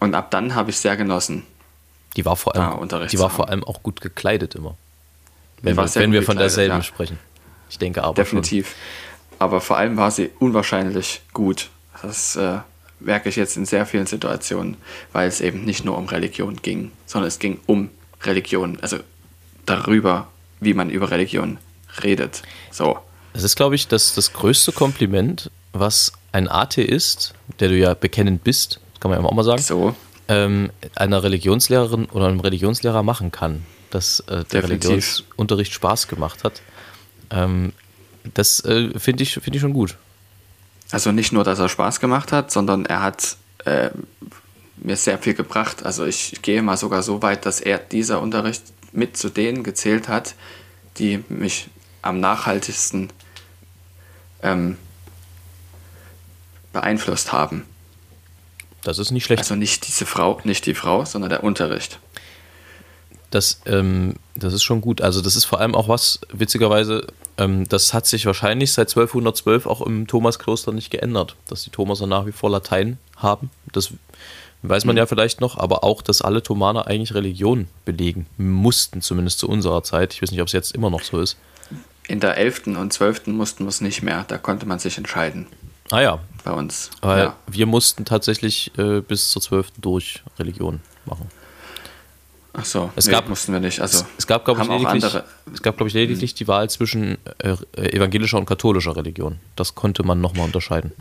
Und 0.00 0.14
ab 0.14 0.30
dann 0.30 0.54
habe 0.54 0.70
ich 0.70 0.76
sehr 0.76 0.96
genossen. 0.96 1.44
Die 2.16 2.24
war 2.24 2.36
vor 2.36 2.54
allem, 2.54 2.88
die 3.08 3.18
war 3.18 3.30
vor 3.30 3.48
allem 3.48 3.64
auch 3.64 3.82
gut 3.82 4.00
gekleidet 4.00 4.54
immer. 4.54 4.76
Wenn, 5.62 5.76
wir, 5.76 5.94
wenn 5.94 6.12
wir 6.12 6.22
von 6.22 6.36
derselben 6.36 6.76
ja. 6.76 6.82
sprechen. 6.82 7.18
Ich 7.70 7.78
denke 7.78 8.04
aber. 8.04 8.14
Definitiv. 8.14 8.68
Schon. 8.68 9.36
Aber 9.38 9.60
vor 9.60 9.78
allem 9.78 9.96
war 9.96 10.10
sie 10.10 10.30
unwahrscheinlich 10.38 11.22
gut. 11.32 11.70
Das 12.02 12.36
äh, 12.36 12.58
merke 13.00 13.28
ich 13.28 13.36
jetzt 13.36 13.56
in 13.56 13.64
sehr 13.64 13.86
vielen 13.86 14.06
Situationen, 14.06 14.76
weil 15.12 15.26
es 15.28 15.40
eben 15.40 15.64
nicht 15.64 15.84
nur 15.84 15.96
um 15.96 16.06
Religion 16.06 16.56
ging, 16.56 16.92
sondern 17.06 17.28
es 17.28 17.38
ging 17.38 17.60
um 17.66 17.90
Religion, 18.22 18.78
also 18.80 18.98
darüber, 19.66 20.28
wie 20.64 20.74
man 20.74 20.90
über 20.90 21.10
Religion 21.10 21.58
redet. 22.02 22.42
So. 22.70 22.98
Das 23.32 23.42
ist, 23.42 23.56
glaube 23.56 23.74
ich, 23.74 23.88
das, 23.88 24.14
das 24.14 24.32
größte 24.32 24.72
Kompliment, 24.72 25.50
was 25.72 26.12
ein 26.32 26.48
Atheist, 26.48 27.34
der 27.60 27.68
du 27.68 27.76
ja 27.76 27.94
bekennend 27.94 28.44
bist, 28.44 28.80
kann 29.00 29.10
man 29.10 29.20
ja 29.20 29.26
auch 29.26 29.34
mal 29.34 29.44
sagen, 29.44 29.62
so. 29.62 29.94
ähm, 30.28 30.70
einer 30.94 31.22
Religionslehrerin 31.22 32.06
oder 32.06 32.26
einem 32.26 32.40
Religionslehrer 32.40 33.02
machen 33.02 33.30
kann, 33.30 33.64
dass 33.90 34.20
äh, 34.20 34.24
der 34.26 34.62
Definitiv. 34.62 34.90
Religionsunterricht 34.90 35.72
Spaß 35.72 36.08
gemacht 36.08 36.44
hat. 36.44 36.62
Ähm, 37.30 37.72
das 38.34 38.64
äh, 38.64 38.98
finde 38.98 39.22
ich, 39.24 39.34
find 39.34 39.54
ich 39.54 39.60
schon 39.60 39.74
gut. 39.74 39.96
Also 40.90 41.12
nicht 41.12 41.32
nur, 41.32 41.44
dass 41.44 41.58
er 41.58 41.68
Spaß 41.68 42.00
gemacht 42.00 42.32
hat, 42.32 42.50
sondern 42.50 42.86
er 42.86 43.02
hat 43.02 43.36
äh, 43.64 43.90
mir 44.76 44.96
sehr 44.96 45.18
viel 45.18 45.34
gebracht. 45.34 45.84
Also 45.84 46.04
ich 46.04 46.40
gehe 46.42 46.62
mal 46.62 46.76
sogar 46.76 47.02
so 47.02 47.22
weit, 47.22 47.46
dass 47.46 47.60
er 47.60 47.78
dieser 47.78 48.22
Unterricht 48.22 48.62
mit 48.94 49.16
zu 49.16 49.28
denen 49.28 49.62
gezählt 49.62 50.08
hat, 50.08 50.34
die 50.98 51.22
mich 51.28 51.68
am 52.02 52.20
nachhaltigsten 52.20 53.10
ähm, 54.42 54.76
beeinflusst 56.72 57.32
haben. 57.32 57.64
Das 58.82 58.98
ist 58.98 59.10
nicht 59.10 59.24
schlecht. 59.24 59.40
Also 59.40 59.56
nicht 59.56 59.86
diese 59.88 60.06
Frau, 60.06 60.40
nicht 60.44 60.66
die 60.66 60.74
Frau, 60.74 61.04
sondern 61.04 61.30
der 61.30 61.42
Unterricht. 61.42 61.98
Das, 63.30 63.60
ähm, 63.66 64.14
das 64.36 64.52
ist 64.52 64.62
schon 64.62 64.80
gut. 64.80 65.00
Also 65.00 65.20
das 65.20 65.34
ist 65.34 65.44
vor 65.44 65.60
allem 65.60 65.74
auch 65.74 65.88
was, 65.88 66.20
witzigerweise, 66.32 67.06
ähm, 67.38 67.66
das 67.66 67.92
hat 67.94 68.06
sich 68.06 68.26
wahrscheinlich 68.26 68.72
seit 68.72 68.90
1212 68.90 69.66
auch 69.66 69.80
im 69.80 70.06
Thomaskloster 70.06 70.70
nicht 70.70 70.90
geändert, 70.90 71.34
dass 71.48 71.64
die 71.64 71.70
Thomaser 71.70 72.06
nach 72.06 72.26
wie 72.26 72.32
vor 72.32 72.50
Latein 72.50 72.98
haben. 73.16 73.50
Das 73.72 73.90
weiß 74.68 74.84
man 74.84 74.94
mhm. 74.94 74.98
ja 74.98 75.06
vielleicht 75.06 75.40
noch, 75.40 75.58
aber 75.58 75.84
auch, 75.84 76.02
dass 76.02 76.22
alle 76.22 76.42
Thomaner 76.42 76.86
eigentlich 76.86 77.14
Religion 77.14 77.68
belegen 77.84 78.26
mussten, 78.36 79.02
zumindest 79.02 79.38
zu 79.38 79.48
unserer 79.48 79.82
Zeit. 79.82 80.14
Ich 80.14 80.22
weiß 80.22 80.30
nicht, 80.30 80.40
ob 80.40 80.46
es 80.46 80.52
jetzt 80.52 80.74
immer 80.74 80.90
noch 80.90 81.02
so 81.02 81.20
ist. 81.20 81.36
In 82.06 82.20
der 82.20 82.36
11. 82.36 82.66
und 82.68 82.92
12. 82.92 83.28
mussten 83.28 83.64
wir 83.64 83.68
es 83.68 83.80
nicht 83.80 84.02
mehr, 84.02 84.24
da 84.28 84.38
konnte 84.38 84.66
man 84.66 84.78
sich 84.78 84.98
entscheiden. 84.98 85.46
Ah 85.90 86.00
ja. 86.00 86.18
Bei 86.44 86.52
uns. 86.52 86.90
Weil 87.00 87.24
ja. 87.24 87.36
wir 87.46 87.66
mussten 87.66 88.04
tatsächlich 88.04 88.72
äh, 88.78 89.00
bis 89.00 89.30
zur 89.30 89.42
12. 89.42 89.72
durch 89.80 90.22
Religion 90.38 90.80
machen. 91.06 91.28
Ach 92.56 92.64
so, 92.64 92.90
es 92.94 93.06
nee, 93.06 93.12
gab, 93.12 93.28
mussten 93.28 93.52
wir 93.52 93.58
nicht. 93.60 93.80
Also 93.80 93.98
es, 93.98 94.04
es 94.18 94.26
gab, 94.26 94.44
glaube 94.44 94.62
ich, 94.62 94.68
lediglich, 94.68 95.04
es 95.52 95.62
gab, 95.62 95.76
glaube 95.76 95.88
ich, 95.88 95.94
lediglich 95.94 96.30
hm. 96.30 96.36
die 96.36 96.48
Wahl 96.48 96.70
zwischen 96.70 97.18
äh, 97.38 97.56
evangelischer 97.74 98.38
und 98.38 98.46
katholischer 98.46 98.94
Religion. 98.94 99.40
Das 99.56 99.74
konnte 99.74 100.04
man 100.04 100.20
nochmal 100.20 100.46
unterscheiden. 100.46 100.92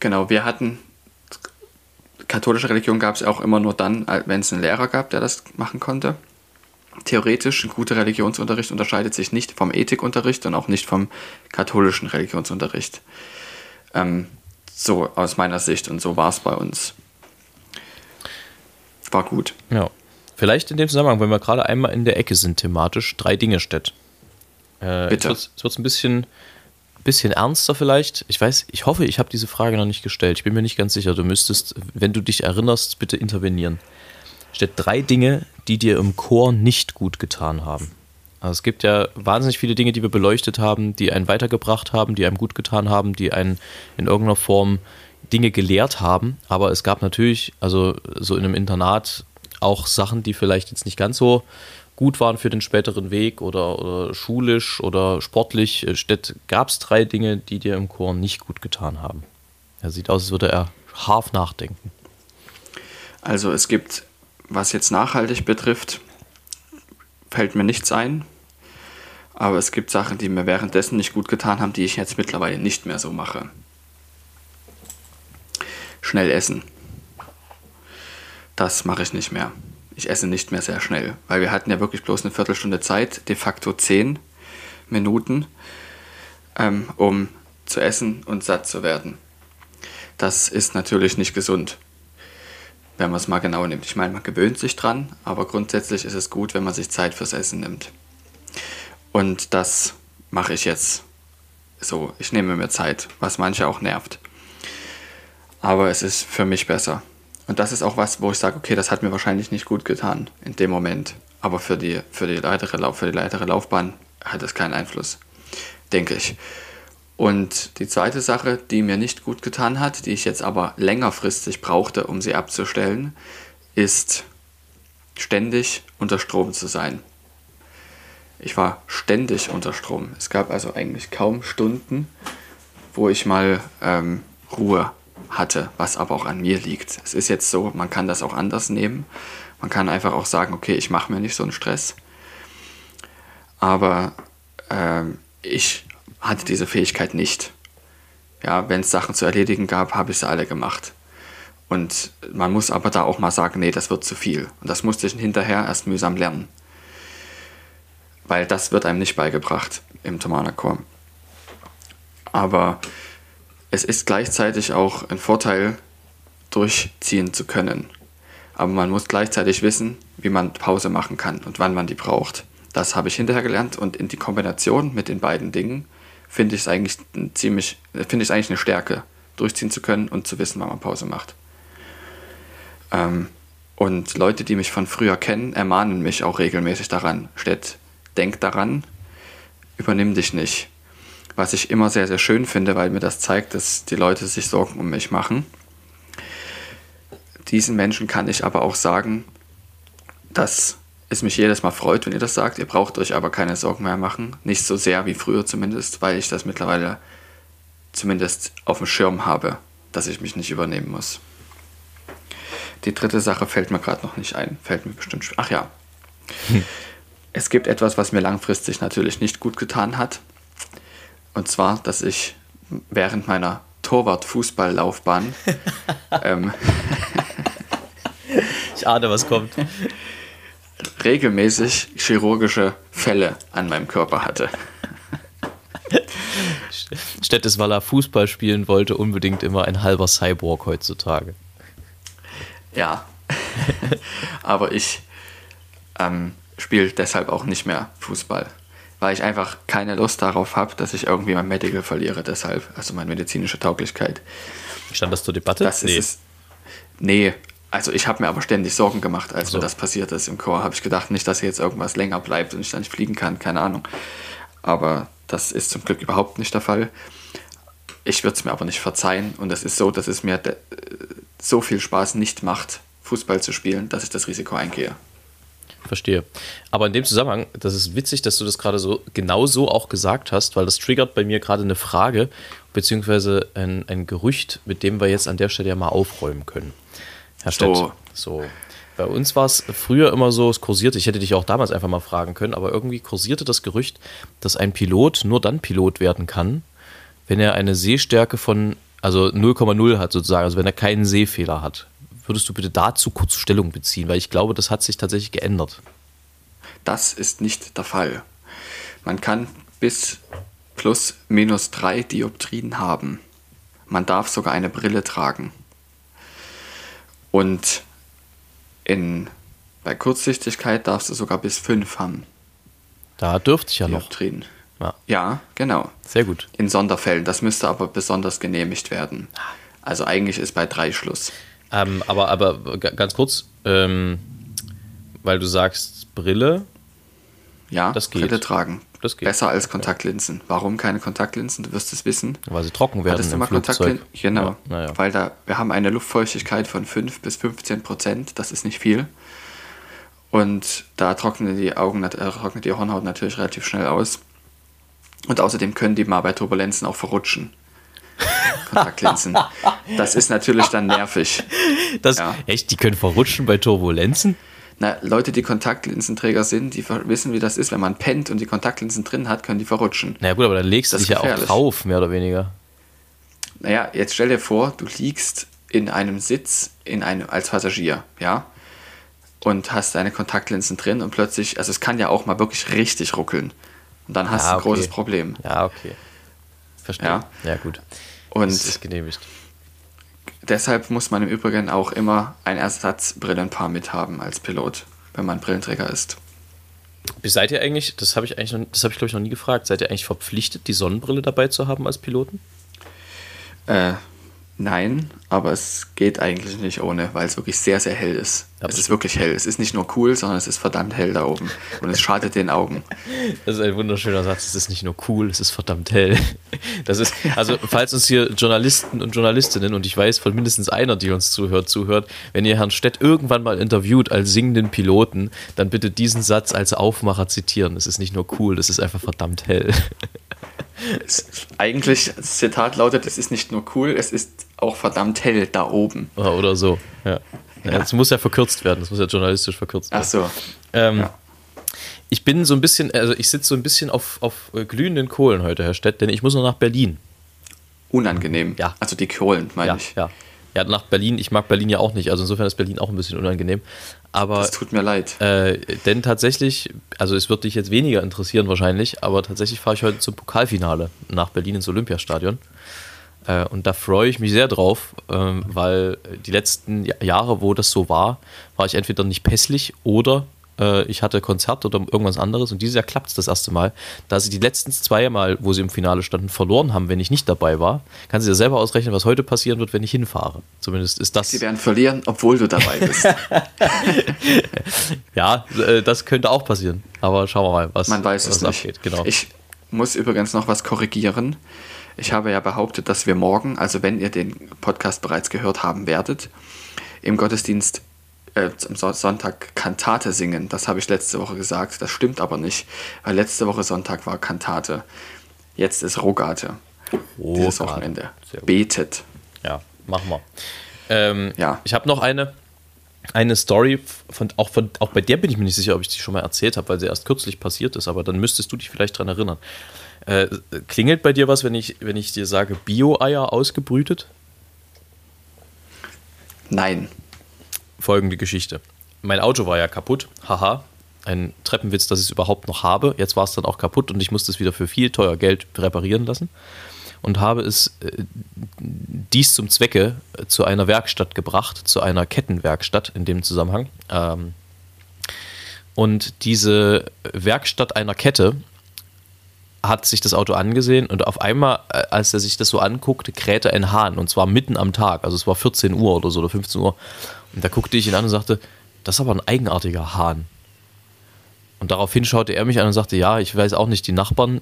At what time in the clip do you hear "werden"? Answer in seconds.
88.84-89.18, 296.00-296.26, 328.90-329.28, 343.04-343.14, 438.64-438.80, 439.90-440.02, 481.40-481.56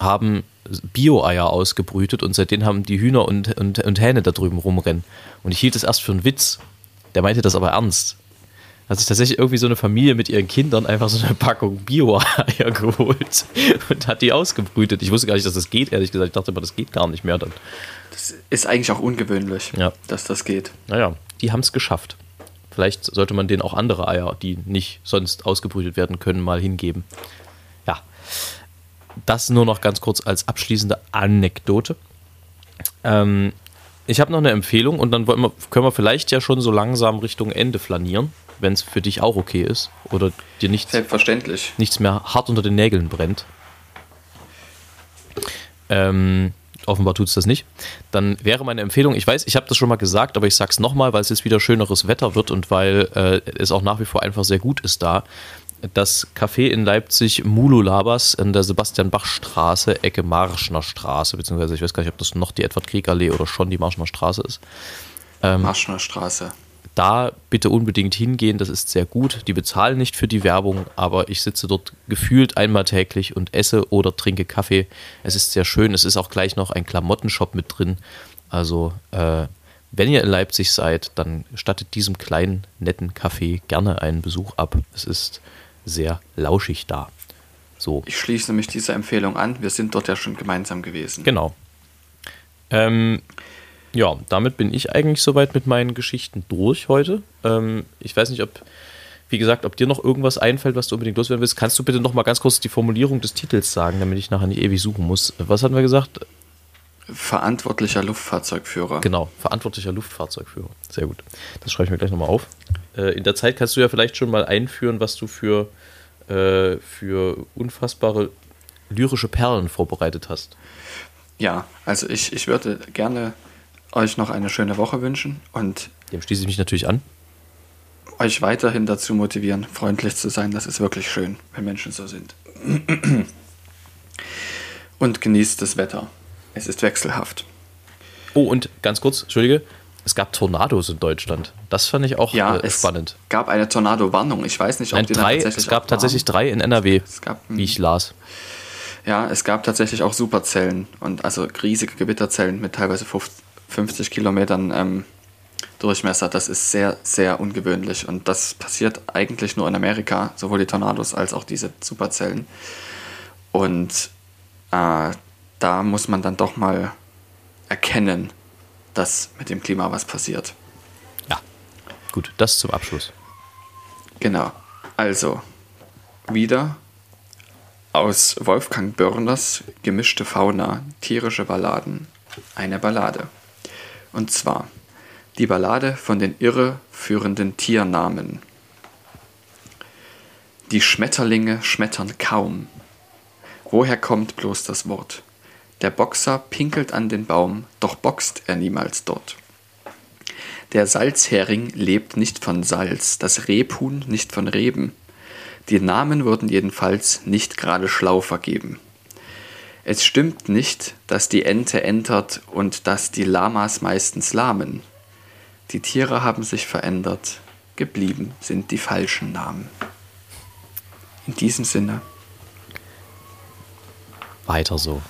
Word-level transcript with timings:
haben 0.00 0.44
Bio-Eier 0.92 1.50
ausgebrütet 1.50 2.22
und 2.22 2.34
seitdem 2.34 2.64
haben 2.64 2.84
die 2.84 2.98
Hühner 2.98 3.26
und, 3.26 3.56
und, 3.58 3.78
und 3.80 4.00
Hähne 4.00 4.22
da 4.22 4.32
drüben 4.32 4.58
rumrennen. 4.58 5.04
Und 5.42 5.52
ich 5.52 5.58
hielt 5.58 5.76
es 5.76 5.84
erst 5.84 6.02
für 6.02 6.12
einen 6.12 6.24
Witz. 6.24 6.58
Der 7.14 7.22
meinte 7.22 7.42
das 7.42 7.54
aber 7.54 7.70
ernst. 7.70 8.16
Hat 8.88 8.98
sich 8.98 9.06
tatsächlich 9.06 9.38
irgendwie 9.38 9.56
so 9.56 9.66
eine 9.66 9.76
Familie 9.76 10.14
mit 10.14 10.28
ihren 10.28 10.46
Kindern 10.46 10.84
einfach 10.84 11.08
so 11.08 11.24
eine 11.24 11.34
Packung 11.34 11.78
Bio-Eier 11.78 12.70
geholt 12.70 13.46
und 13.88 14.06
hat 14.06 14.20
die 14.20 14.32
ausgebrütet. 14.32 15.02
Ich 15.02 15.10
wusste 15.10 15.26
gar 15.26 15.34
nicht, 15.34 15.46
dass 15.46 15.54
das 15.54 15.70
geht, 15.70 15.92
ehrlich 15.92 16.12
gesagt. 16.12 16.28
Ich 16.28 16.32
dachte 16.34 16.50
immer, 16.50 16.60
das 16.60 16.76
geht 16.76 16.92
gar 16.92 17.06
nicht 17.08 17.24
mehr 17.24 17.38
dann. 17.38 17.52
Das 18.10 18.34
ist 18.50 18.66
eigentlich 18.66 18.90
auch 18.90 19.00
ungewöhnlich, 19.00 19.72
ja. 19.76 19.92
dass 20.06 20.24
das 20.24 20.44
geht. 20.44 20.70
Naja, 20.86 21.16
die 21.40 21.50
haben 21.50 21.60
es 21.60 21.72
geschafft. 21.72 22.16
Vielleicht 22.70 23.04
sollte 23.04 23.34
man 23.34 23.48
denen 23.48 23.62
auch 23.62 23.72
andere 23.72 24.08
Eier, 24.08 24.36
die 24.40 24.58
nicht 24.66 25.00
sonst 25.04 25.46
ausgebrütet 25.46 25.96
werden 25.96 26.18
können, 26.18 26.40
mal 26.40 26.60
hingeben. 26.60 27.04
Ja, 27.86 28.02
das 29.26 29.48
nur 29.48 29.64
noch 29.64 29.80
ganz 29.80 30.00
kurz 30.00 30.26
als 30.26 30.48
abschließende 30.48 31.00
Anekdote. 31.12 31.96
Ähm, 33.02 33.52
ich 34.06 34.20
habe 34.20 34.32
noch 34.32 34.38
eine 34.38 34.50
Empfehlung 34.50 34.98
und 34.98 35.12
dann 35.12 35.26
wir, 35.26 35.52
können 35.70 35.86
wir 35.86 35.92
vielleicht 35.92 36.30
ja 36.30 36.40
schon 36.40 36.60
so 36.60 36.70
langsam 36.70 37.20
Richtung 37.20 37.50
Ende 37.50 37.78
flanieren, 37.78 38.32
wenn 38.60 38.72
es 38.72 38.82
für 38.82 39.00
dich 39.00 39.20
auch 39.20 39.36
okay 39.36 39.62
ist 39.62 39.90
oder 40.10 40.32
dir 40.60 40.68
nicht, 40.68 40.90
Selbstverständlich. 40.90 41.72
nichts 41.78 42.00
mehr 42.00 42.22
hart 42.24 42.48
unter 42.48 42.62
den 42.62 42.74
Nägeln 42.74 43.08
brennt. 43.08 43.44
Ähm, 45.88 46.52
offenbar 46.86 47.14
tut 47.14 47.28
es 47.28 47.34
das 47.34 47.46
nicht, 47.46 47.64
dann 48.10 48.36
wäre 48.42 48.64
meine 48.64 48.80
Empfehlung, 48.80 49.14
ich 49.14 49.26
weiß, 49.26 49.46
ich 49.46 49.56
habe 49.56 49.66
das 49.68 49.76
schon 49.76 49.88
mal 49.88 49.96
gesagt, 49.96 50.36
aber 50.36 50.46
ich 50.46 50.56
sage 50.56 50.70
es 50.70 50.80
nochmal, 50.80 51.12
weil 51.12 51.20
es 51.20 51.28
jetzt 51.28 51.44
wieder 51.44 51.60
schöneres 51.60 52.06
Wetter 52.06 52.34
wird 52.34 52.50
und 52.50 52.70
weil 52.70 53.08
äh, 53.14 53.50
es 53.58 53.72
auch 53.72 53.82
nach 53.82 54.00
wie 54.00 54.04
vor 54.04 54.22
einfach 54.22 54.44
sehr 54.44 54.58
gut 54.58 54.80
ist 54.80 55.02
da. 55.02 55.24
Das 55.92 56.28
Café 56.34 56.68
in 56.68 56.86
Leipzig 56.86 57.44
Mululabas 57.44 58.32
in 58.32 58.54
der 58.54 58.62
Sebastian-Bach-Straße, 58.62 60.02
Ecke 60.02 60.22
Marschner 60.22 60.80
Straße, 60.82 61.36
beziehungsweise 61.36 61.74
ich 61.74 61.82
weiß 61.82 61.92
gar 61.92 62.02
nicht, 62.02 62.12
ob 62.12 62.18
das 62.18 62.34
noch 62.34 62.52
die 62.52 62.62
Edward-Krieg-Allee 62.62 63.30
oder 63.30 63.46
schon 63.46 63.68
die 63.68 63.76
Marschner 63.76 64.06
Straße 64.06 64.42
ist. 64.46 64.60
Ähm, 65.42 65.60
Marschner 65.60 65.98
Straße. 65.98 66.52
Da 66.94 67.32
bitte 67.50 67.70
unbedingt 67.70 68.14
hingehen, 68.14 68.58
das 68.58 68.68
ist 68.68 68.88
sehr 68.88 69.04
gut. 69.04 69.42
Die 69.46 69.52
bezahlen 69.52 69.98
nicht 69.98 70.16
für 70.16 70.28
die 70.28 70.44
Werbung, 70.44 70.86
aber 70.96 71.28
ich 71.28 71.42
sitze 71.42 71.66
dort 71.66 71.92
gefühlt 72.08 72.56
einmal 72.56 72.84
täglich 72.84 73.36
und 73.36 73.52
esse 73.52 73.90
oder 73.92 74.16
trinke 74.16 74.44
Kaffee. 74.44 74.86
Es 75.22 75.34
ist 75.34 75.52
sehr 75.52 75.64
schön, 75.64 75.92
es 75.92 76.04
ist 76.04 76.16
auch 76.16 76.30
gleich 76.30 76.56
noch 76.56 76.70
ein 76.70 76.86
Klamottenshop 76.86 77.54
mit 77.54 77.66
drin. 77.68 77.96
Also 78.48 78.92
äh, 79.10 79.46
wenn 79.90 80.08
ihr 80.08 80.22
in 80.22 80.28
Leipzig 80.28 80.72
seid, 80.72 81.12
dann 81.16 81.44
stattet 81.54 81.94
diesem 81.94 82.18
kleinen, 82.18 82.66
netten 82.78 83.12
Café 83.12 83.60
gerne 83.68 84.02
einen 84.02 84.22
Besuch 84.22 84.52
ab. 84.56 84.76
Es 84.94 85.04
ist 85.04 85.40
sehr 85.84 86.20
lauschig 86.36 86.86
da. 86.86 87.10
So. 87.78 88.02
Ich 88.06 88.18
schließe 88.18 88.52
mich 88.52 88.66
dieser 88.66 88.94
Empfehlung 88.94 89.36
an. 89.36 89.60
Wir 89.62 89.70
sind 89.70 89.94
dort 89.94 90.08
ja 90.08 90.16
schon 90.16 90.36
gemeinsam 90.36 90.82
gewesen. 90.82 91.22
Genau. 91.24 91.54
Ähm, 92.70 93.20
ja, 93.94 94.16
damit 94.28 94.56
bin 94.56 94.74
ich 94.74 94.94
eigentlich 94.94 95.22
soweit 95.22 95.54
mit 95.54 95.66
meinen 95.66 95.94
Geschichten 95.94 96.44
durch 96.48 96.88
heute. 96.88 97.22
Ähm, 97.42 97.84
ich 98.00 98.16
weiß 98.16 98.30
nicht, 98.30 98.42
ob, 98.42 98.50
wie 99.28 99.38
gesagt, 99.38 99.64
ob 99.64 99.76
dir 99.76 99.86
noch 99.86 100.02
irgendwas 100.02 100.36
einfällt, 100.38 100.76
was 100.76 100.88
du 100.88 100.96
unbedingt 100.96 101.16
loswerden 101.16 101.40
willst. 101.40 101.56
Kannst 101.56 101.78
du 101.78 101.84
bitte 101.84 102.00
noch 102.00 102.14
mal 102.14 102.22
ganz 102.22 102.40
kurz 102.40 102.60
die 102.60 102.68
Formulierung 102.68 103.20
des 103.20 103.34
Titels 103.34 103.72
sagen, 103.72 104.00
damit 104.00 104.18
ich 104.18 104.30
nachher 104.30 104.46
nicht 104.46 104.60
ewig 104.60 104.80
suchen 104.80 105.06
muss? 105.06 105.32
Was 105.38 105.62
hatten 105.62 105.74
wir 105.74 105.82
gesagt? 105.82 106.20
Verantwortlicher 107.12 108.02
Luftfahrzeugführer. 108.02 109.00
Genau, 109.00 109.30
verantwortlicher 109.38 109.92
Luftfahrzeugführer. 109.92 110.70
Sehr 110.90 111.06
gut. 111.06 111.18
Das 111.60 111.70
schreibe 111.70 111.84
ich 111.84 111.90
mir 111.90 111.98
gleich 111.98 112.10
nochmal 112.10 112.28
auf. 112.28 112.46
Äh, 112.96 113.14
in 113.14 113.24
der 113.24 113.34
Zeit 113.34 113.56
kannst 113.56 113.76
du 113.76 113.80
ja 113.80 113.88
vielleicht 113.88 114.16
schon 114.16 114.30
mal 114.30 114.44
einführen, 114.44 115.00
was 115.00 115.14
du 115.16 115.26
für, 115.26 115.68
äh, 116.28 116.78
für 116.78 117.46
unfassbare 117.54 118.30
lyrische 118.88 119.28
Perlen 119.28 119.68
vorbereitet 119.68 120.28
hast. 120.28 120.56
Ja, 121.38 121.66
also 121.84 122.08
ich, 122.08 122.32
ich 122.32 122.46
würde 122.46 122.78
gerne 122.92 123.34
euch 123.94 124.16
noch 124.16 124.30
eine 124.30 124.48
schöne 124.48 124.76
Woche 124.76 125.00
wünschen 125.00 125.40
und 125.52 125.90
dem 126.12 126.22
schließe 126.22 126.42
ich 126.42 126.46
mich 126.46 126.58
natürlich 126.58 126.88
an. 126.88 127.02
Euch 128.18 128.42
weiterhin 128.42 128.86
dazu 128.86 129.14
motivieren, 129.14 129.64
freundlich 129.64 130.16
zu 130.16 130.28
sein. 130.28 130.50
Das 130.52 130.66
ist 130.66 130.80
wirklich 130.80 131.10
schön, 131.10 131.36
wenn 131.54 131.64
Menschen 131.64 131.90
so 131.92 132.06
sind. 132.06 132.34
Und 134.98 135.20
genießt 135.20 135.60
das 135.60 135.76
Wetter. 135.76 136.06
Es 136.54 136.68
ist 136.68 136.82
wechselhaft. 136.82 137.44
Oh, 138.34 138.44
und 138.44 138.68
ganz 138.82 139.00
kurz, 139.00 139.22
Entschuldige, 139.22 139.62
es 140.04 140.14
gab 140.14 140.32
Tornados 140.32 140.88
in 140.88 141.00
Deutschland. 141.00 141.52
Das 141.70 141.86
fand 141.88 142.04
ich 142.04 142.18
auch 142.18 142.32
ja, 142.34 142.56
äh, 142.56 142.70
spannend. 142.70 143.16
Es 143.24 143.28
gab 143.30 143.48
eine 143.48 143.68
Tornado-Warnung. 143.68 144.44
Ich 144.44 144.58
weiß 144.58 144.80
nicht, 144.80 144.92
ob 144.92 144.98
Nein, 144.98 145.06
die 145.06 145.12
drei, 145.14 145.36
Es 145.38 145.66
gab 145.66 145.88
tatsächlich 145.88 146.24
drei 146.24 146.48
in 146.48 146.60
NRW, 146.60 147.00
gab, 147.22 147.40
wie 147.48 147.64
ich 147.64 147.78
las. 147.78 148.14
Ja, 149.06 149.28
es 149.28 149.44
gab 149.44 149.64
tatsächlich 149.64 150.02
auch 150.02 150.12
Superzellen 150.12 150.86
und 151.00 151.24
also 151.24 151.46
riesige 151.62 151.94
Gewitterzellen 151.96 152.60
mit 152.60 152.74
teilweise 152.74 153.04
50 153.68 154.10
Kilometern 154.10 154.72
ähm, 154.74 155.04
Durchmesser. 155.78 156.28
Das 156.28 156.48
ist 156.48 156.70
sehr, 156.70 156.96
sehr 157.02 157.40
ungewöhnlich 157.40 158.08
und 158.08 158.28
das 158.28 158.54
passiert 158.54 159.02
eigentlich 159.12 159.56
nur 159.56 159.68
in 159.68 159.74
Amerika, 159.74 160.32
sowohl 160.36 160.58
die 160.58 160.66
Tornados 160.66 161.14
als 161.14 161.34
auch 161.34 161.44
diese 161.44 161.72
Superzellen. 161.80 162.46
Und 163.52 164.10
äh, 164.70 165.10
da 165.58 165.82
muss 165.82 166.08
man 166.08 166.22
dann 166.22 166.36
doch 166.36 166.56
mal 166.56 166.92
erkennen, 167.68 168.32
dass 168.94 169.30
mit 169.38 169.50
dem 169.50 169.62
Klima 169.62 169.90
was 169.90 170.04
passiert. 170.04 170.54
Ja, 171.28 171.40
gut, 172.12 172.32
das 172.36 172.58
zum 172.58 172.70
Abschluss. 172.70 173.12
Genau. 174.20 174.52
Also, 174.96 175.42
wieder 176.30 176.76
aus 177.92 178.36
Wolfgang 178.40 178.96
Börners 178.96 179.64
Gemischte 179.82 180.24
Fauna, 180.24 180.82
tierische 181.00 181.44
Balladen, 181.44 182.06
eine 182.54 182.78
Ballade. 182.78 183.28
Und 184.14 184.30
zwar 184.30 184.68
die 185.38 185.48
Ballade 185.48 185.96
von 185.96 186.20
den 186.20 186.36
irreführenden 186.38 187.56
Tiernamen. 187.56 188.38
Die 190.70 190.80
Schmetterlinge 190.80 191.60
schmettern 191.62 192.16
kaum. 192.18 192.68
Woher 193.64 193.96
kommt 193.96 194.36
bloß 194.36 194.62
das 194.62 194.88
Wort? 194.88 195.24
Der 195.80 195.90
Boxer 195.90 196.38
pinkelt 196.38 196.92
an 196.92 197.08
den 197.08 197.26
Baum, 197.26 197.64
doch 197.80 197.96
boxt 197.96 198.42
er 198.46 198.54
niemals 198.54 199.02
dort. 199.02 199.36
Der 200.72 200.86
Salzhering 200.86 201.70
lebt 201.74 202.16
nicht 202.16 202.44
von 202.44 202.62
Salz, 202.62 203.18
das 203.18 203.48
Rebhuhn 203.48 204.04
nicht 204.06 204.30
von 204.30 204.46
Reben. 204.46 204.92
Die 205.68 205.80
Namen 205.80 206.24
wurden 206.24 206.48
jedenfalls 206.48 207.26
nicht 207.26 207.56
gerade 207.56 207.88
schlau 207.88 208.20
vergeben. 208.20 208.78
Es 209.86 210.02
stimmt 210.02 210.48
nicht, 210.48 210.94
dass 211.06 211.28
die 211.28 211.44
Ente 211.44 211.82
entert 211.82 212.40
und 212.46 212.86
dass 212.86 213.10
die 213.10 213.24
Lamas 213.24 213.82
meistens 213.82 214.32
lahmen. 214.32 214.82
Die 215.72 215.80
Tiere 215.80 216.22
haben 216.22 216.42
sich 216.42 216.66
verändert, 216.66 217.40
geblieben 217.76 218.32
sind 218.40 218.70
die 218.70 218.78
falschen 218.78 219.32
Namen. 219.32 219.68
In 221.26 221.34
diesem 221.34 221.66
Sinne. 221.66 222.00
Weiter 224.46 224.78
so. 224.78 225.02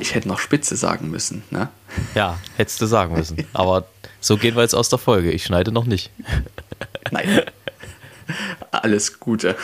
Ich 0.00 0.14
hätte 0.14 0.28
noch 0.28 0.38
Spitze 0.38 0.76
sagen 0.76 1.10
müssen, 1.10 1.44
ne? 1.50 1.68
Ja, 2.14 2.38
hättest 2.56 2.80
du 2.80 2.86
sagen 2.86 3.14
müssen. 3.14 3.46
Aber 3.52 3.86
so 4.20 4.38
gehen 4.38 4.56
wir 4.56 4.62
jetzt 4.62 4.74
aus 4.74 4.88
der 4.88 4.98
Folge. 4.98 5.30
Ich 5.30 5.44
schneide 5.44 5.70
noch 5.70 5.84
nicht. 5.84 6.10
Nein. 7.10 7.42
Alles 8.70 9.20
Gute. 9.20 9.54